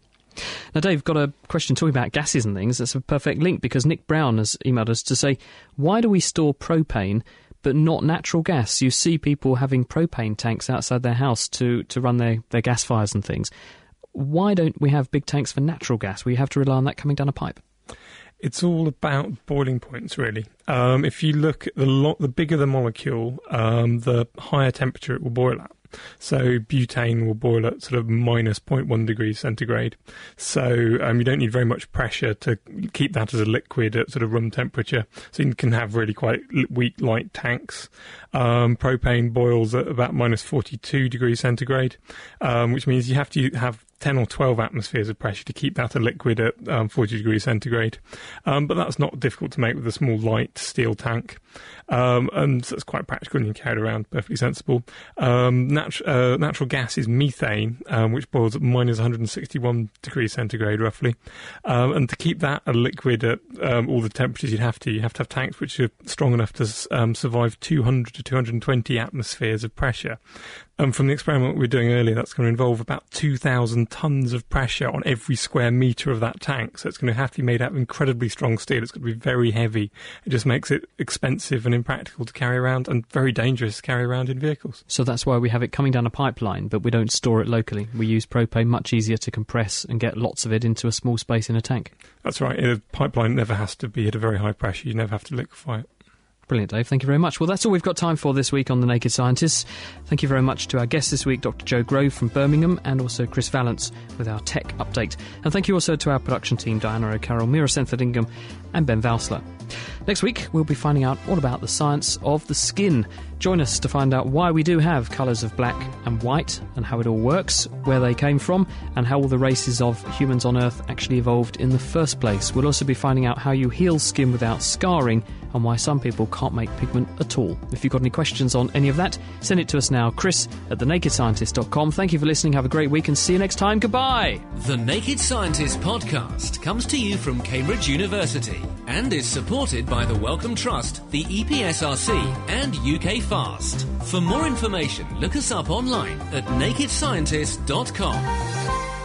Now, 0.73 0.81
Dave, 0.81 1.03
got 1.03 1.17
a 1.17 1.33
question 1.47 1.75
talking 1.75 1.89
about 1.89 2.11
gases 2.11 2.45
and 2.45 2.55
things. 2.55 2.77
That's 2.77 2.95
a 2.95 3.01
perfect 3.01 3.41
link 3.41 3.61
because 3.61 3.85
Nick 3.85 4.07
Brown 4.07 4.37
has 4.37 4.57
emailed 4.65 4.89
us 4.89 5.03
to 5.03 5.15
say, 5.15 5.37
why 5.75 6.01
do 6.01 6.09
we 6.09 6.19
store 6.19 6.53
propane 6.53 7.21
but 7.61 7.75
not 7.75 8.03
natural 8.03 8.43
gas? 8.43 8.81
You 8.81 8.91
see 8.91 9.17
people 9.17 9.55
having 9.55 9.85
propane 9.85 10.37
tanks 10.37 10.69
outside 10.69 11.03
their 11.03 11.13
house 11.13 11.47
to, 11.49 11.83
to 11.83 11.99
run 11.99 12.17
their, 12.17 12.37
their 12.51 12.61
gas 12.61 12.83
fires 12.83 13.13
and 13.13 13.25
things. 13.25 13.51
Why 14.11 14.53
don't 14.53 14.79
we 14.79 14.89
have 14.91 15.11
big 15.11 15.25
tanks 15.25 15.51
for 15.51 15.61
natural 15.61 15.97
gas? 15.97 16.25
We 16.25 16.35
have 16.35 16.49
to 16.51 16.59
rely 16.59 16.75
on 16.75 16.85
that 16.85 16.97
coming 16.97 17.15
down 17.15 17.29
a 17.29 17.33
pipe. 17.33 17.59
It's 18.39 18.63
all 18.63 18.87
about 18.87 19.45
boiling 19.45 19.81
points, 19.81 20.17
really. 20.17 20.45
Um, 20.67 21.03
if 21.03 21.21
you 21.21 21.33
look 21.33 21.67
at 21.67 21.75
the 21.75 21.85
lo- 21.85 22.15
the 22.19 22.29
bigger 22.29 22.55
the 22.55 22.67
molecule, 22.67 23.39
um, 23.49 23.99
the 23.99 24.27
higher 24.37 24.71
temperature 24.71 25.15
it 25.15 25.21
will 25.21 25.29
boil 25.29 25.59
at. 25.59 25.71
So 26.19 26.59
butane 26.59 27.25
will 27.25 27.33
boil 27.33 27.65
at 27.65 27.81
sort 27.81 27.99
of 27.99 28.09
minus 28.09 28.59
0.1 28.59 29.05
degrees 29.05 29.39
centigrade. 29.39 29.95
So 30.37 30.97
um, 31.01 31.19
you 31.19 31.23
don't 31.23 31.39
need 31.39 31.51
very 31.51 31.65
much 31.65 31.91
pressure 31.91 32.33
to 32.35 32.57
keep 32.93 33.13
that 33.13 33.33
as 33.33 33.39
a 33.39 33.45
liquid 33.45 33.95
at 33.95 34.11
sort 34.11 34.23
of 34.23 34.33
room 34.33 34.51
temperature. 34.51 35.05
So 35.31 35.43
you 35.43 35.55
can 35.55 35.71
have 35.71 35.95
really 35.95 36.13
quite 36.13 36.41
weak, 36.69 36.99
light 36.99 37.33
tanks. 37.33 37.89
Um, 38.33 38.75
propane 38.75 39.33
boils 39.33 39.73
at 39.73 39.87
about 39.87 40.13
minus 40.13 40.43
42 40.43 41.09
degrees 41.09 41.39
centigrade, 41.39 41.97
um, 42.41 42.73
which 42.73 42.87
means 42.87 43.09
you 43.09 43.15
have 43.15 43.29
to 43.31 43.49
have 43.51 43.85
10 43.99 44.17
or 44.17 44.25
12 44.25 44.59
atmospheres 44.59 45.09
of 45.09 45.19
pressure 45.19 45.43
to 45.43 45.53
keep 45.53 45.75
that 45.75 45.95
a 45.95 45.99
liquid 45.99 46.39
at 46.39 46.53
um, 46.67 46.89
40 46.89 47.17
degrees 47.17 47.43
centigrade. 47.43 47.97
Um, 48.45 48.67
but 48.67 48.75
that's 48.75 48.99
not 48.99 49.19
difficult 49.19 49.51
to 49.53 49.59
make 49.59 49.75
with 49.75 49.87
a 49.87 49.91
small 49.91 50.17
light 50.17 50.57
steel 50.57 50.95
tank. 50.95 51.37
Um, 51.89 52.29
and 52.33 52.63
so 52.63 52.75
it's 52.75 52.83
quite 52.83 53.07
practical 53.07 53.37
and 53.37 53.47
you 53.47 53.53
can 53.53 53.63
carry 53.63 53.79
it 53.79 53.83
around, 53.83 54.09
perfectly 54.09 54.35
sensible. 54.35 54.83
Um, 55.17 55.75
uh, 55.77 56.37
natural 56.37 56.67
gas 56.67 56.97
is 56.97 57.07
methane, 57.07 57.81
um, 57.87 58.11
which 58.11 58.29
boils 58.31 58.55
at 58.55 58.61
minus 58.61 58.97
161 58.97 59.89
degrees 60.01 60.33
centigrade 60.33 60.79
roughly. 60.79 61.15
Um, 61.65 61.93
and 61.93 62.09
to 62.09 62.15
keep 62.15 62.39
that 62.39 62.61
a 62.65 62.73
liquid 62.73 63.23
at 63.23 63.39
all 63.61 64.01
the 64.01 64.09
temperatures 64.09 64.51
you'd 64.51 64.61
have 64.61 64.79
to, 64.79 64.91
you 64.91 65.01
have 65.01 65.13
to 65.13 65.19
have 65.19 65.29
tanks 65.29 65.59
which 65.59 65.79
are 65.79 65.89
strong 66.05 66.33
enough 66.33 66.53
to 66.53 66.65
survive 66.65 67.59
200 67.59 68.13
to 68.13 68.23
220 68.23 68.99
atmospheres 68.99 69.63
of 69.63 69.75
pressure. 69.75 70.19
And 70.79 70.95
from 70.95 71.07
the 71.07 71.13
experiment 71.13 71.55
we 71.55 71.59
were 71.59 71.67
doing 71.67 71.91
earlier, 71.91 72.15
that's 72.15 72.31
going 72.31 72.45
to 72.45 72.49
involve 72.49 72.79
about 72.79 73.03
2,000 73.11 73.91
tons 73.91 74.31
of 74.31 74.49
pressure 74.49 74.89
on 74.89 75.03
every 75.05 75.35
square 75.35 75.71
metre 75.71 76.09
of 76.09 76.21
that 76.21 76.39
tank. 76.39 76.77
So 76.77 76.87
it's 76.87 76.97
going 76.97 77.13
to 77.13 77.19
have 77.19 77.31
to 77.31 77.39
be 77.39 77.43
made 77.43 77.61
out 77.61 77.71
of 77.71 77.77
incredibly 77.77 78.29
strong 78.29 78.57
steel. 78.57 78.81
It's 78.81 78.93
going 78.93 79.01
to 79.01 79.13
be 79.13 79.19
very 79.19 79.51
heavy. 79.51 79.91
It 80.25 80.29
just 80.29 80.45
makes 80.45 80.71
it 80.71 80.87
expensive 80.97 81.65
and 81.65 81.75
impractical 81.75 82.23
to 82.23 82.31
carry 82.31 82.55
around 82.55 82.87
and 82.87 83.05
very 83.07 83.33
dangerous 83.33 83.75
to 83.75 83.81
carry 83.81 84.05
around 84.05 84.29
in 84.29 84.39
vehicles. 84.39 84.85
So 84.87 85.03
that's 85.03 85.25
why 85.25 85.37
we 85.37 85.49
have 85.49 85.63
it 85.63 85.73
coming 85.73 85.91
down 85.91 86.05
a 86.05 86.09
pipeline, 86.09 86.69
but 86.69 86.79
we 86.79 86.91
don't 86.91 87.11
store 87.11 87.41
it 87.41 87.49
locally. 87.49 87.89
We 87.93 88.07
use 88.07 88.25
propane, 88.25 88.67
much 88.67 88.93
easier 88.93 89.17
to 89.17 89.31
compress 89.31 89.83
and 89.83 89.99
get 89.99 90.15
lots 90.15 90.45
of 90.45 90.53
it 90.53 90.63
into 90.63 90.87
a 90.87 90.93
small 90.93 91.17
space 91.17 91.49
in 91.49 91.57
a 91.57 91.61
tank. 91.61 91.91
That's 92.23 92.39
right. 92.39 92.57
A 92.57 92.81
pipeline 92.93 93.35
never 93.35 93.55
has 93.55 93.75
to 93.75 93.89
be 93.89 94.07
at 94.07 94.15
a 94.15 94.19
very 94.19 94.39
high 94.39 94.53
pressure. 94.53 94.87
You 94.87 94.93
never 94.93 95.11
have 95.11 95.25
to 95.25 95.35
liquefy 95.35 95.79
it. 95.79 95.89
Brilliant, 96.49 96.71
Dave. 96.71 96.87
Thank 96.87 97.03
you 97.03 97.07
very 97.07 97.19
much. 97.19 97.39
Well, 97.39 97.45
that's 97.45 97.63
all 97.63 97.71
we've 97.71 97.83
got 97.83 97.95
time 97.95 98.15
for 98.15 98.33
this 98.33 98.51
week 98.51 98.71
on 98.71 98.81
The 98.81 98.87
Naked 98.87 99.11
Scientists. 99.11 99.67
Thank 100.05 100.23
you 100.23 100.27
very 100.27 100.41
much 100.41 100.67
to 100.69 100.79
our 100.79 100.87
guests 100.87 101.11
this 101.11 101.23
week, 101.23 101.41
Dr. 101.41 101.63
Joe 101.63 101.83
Grove 101.83 102.11
from 102.11 102.29
Birmingham, 102.29 102.81
and 102.85 102.99
also 103.01 103.27
Chris 103.27 103.49
Vallance 103.49 103.91
with 104.17 104.27
our 104.27 104.39
tech 104.39 104.75
update. 104.79 105.15
And 105.43 105.53
thank 105.53 105.67
you 105.67 105.75
also 105.75 105.95
to 105.95 106.09
our 106.09 106.17
production 106.17 106.57
team, 106.57 106.79
Diana 106.79 107.11
O'Carroll, 107.11 107.47
Meera 107.47 107.69
Senthilingam, 107.69 108.27
and 108.73 108.87
Ben 108.87 108.99
Valsler. 108.99 109.43
Next 110.07 110.23
week, 110.23 110.47
we'll 110.51 110.63
be 110.63 110.73
finding 110.73 111.03
out 111.03 111.19
all 111.27 111.37
about 111.37 111.61
the 111.61 111.67
science 111.67 112.17
of 112.23 112.47
the 112.47 112.55
skin. 112.55 113.05
Join 113.37 113.61
us 113.61 113.77
to 113.77 113.87
find 113.87 114.11
out 114.11 114.25
why 114.25 114.49
we 114.49 114.63
do 114.63 114.79
have 114.79 115.11
colours 115.11 115.43
of 115.43 115.55
black 115.55 115.79
and 116.05 116.21
white 116.23 116.59
and 116.75 116.83
how 116.83 116.99
it 116.99 117.05
all 117.05 117.17
works, 117.17 117.65
where 117.83 117.99
they 117.99 118.15
came 118.15 118.39
from, 118.39 118.67
and 118.95 119.05
how 119.05 119.19
all 119.19 119.27
the 119.27 119.37
races 119.37 119.81
of 119.81 120.03
humans 120.17 120.45
on 120.45 120.57
Earth 120.57 120.81
actually 120.89 121.19
evolved 121.19 121.57
in 121.57 121.69
the 121.69 121.77
first 121.77 122.19
place. 122.19 122.55
We'll 122.55 122.65
also 122.65 122.85
be 122.85 122.95
finding 122.95 123.27
out 123.27 123.37
how 123.37 123.51
you 123.51 123.69
heal 123.69 123.99
skin 123.99 124.31
without 124.31 124.63
scarring 124.63 125.23
and 125.53 125.63
why 125.63 125.75
some 125.75 125.99
people 125.99 126.27
can't 126.27 126.53
make 126.53 126.75
pigment 126.77 127.07
at 127.19 127.37
all. 127.37 127.57
If 127.71 127.83
you've 127.83 127.91
got 127.91 128.01
any 128.01 128.09
questions 128.09 128.55
on 128.55 128.71
any 128.73 128.89
of 128.89 128.95
that, 128.97 129.17
send 129.41 129.59
it 129.59 129.67
to 129.69 129.77
us 129.77 129.91
now, 129.91 130.11
chris 130.11 130.47
at 130.69 130.77
thenakedscientist.com. 130.77 131.91
Thank 131.91 132.13
you 132.13 132.19
for 132.19 132.25
listening. 132.25 132.53
Have 132.53 132.65
a 132.65 132.69
great 132.69 132.89
week 132.89 133.07
and 133.07 133.17
see 133.17 133.33
you 133.33 133.39
next 133.39 133.55
time. 133.55 133.79
Goodbye. 133.79 134.41
The 134.67 134.77
Naked 134.77 135.19
Scientist 135.19 135.79
podcast 135.81 136.61
comes 136.61 136.85
to 136.87 136.99
you 136.99 137.17
from 137.17 137.41
Cambridge 137.41 137.87
University 137.87 138.61
and 138.87 139.11
is 139.13 139.27
supported 139.27 139.85
by 139.85 140.05
the 140.05 140.15
Wellcome 140.15 140.55
Trust, 140.55 141.09
the 141.11 141.23
EPSRC, 141.23 142.09
and 142.49 142.75
UK 142.77 143.21
Fast. 143.21 143.87
For 144.03 144.21
more 144.21 144.47
information, 144.47 145.05
look 145.19 145.35
us 145.35 145.51
up 145.51 145.69
online 145.69 146.19
at 146.33 146.45
nakedscientist.com. 146.45 148.98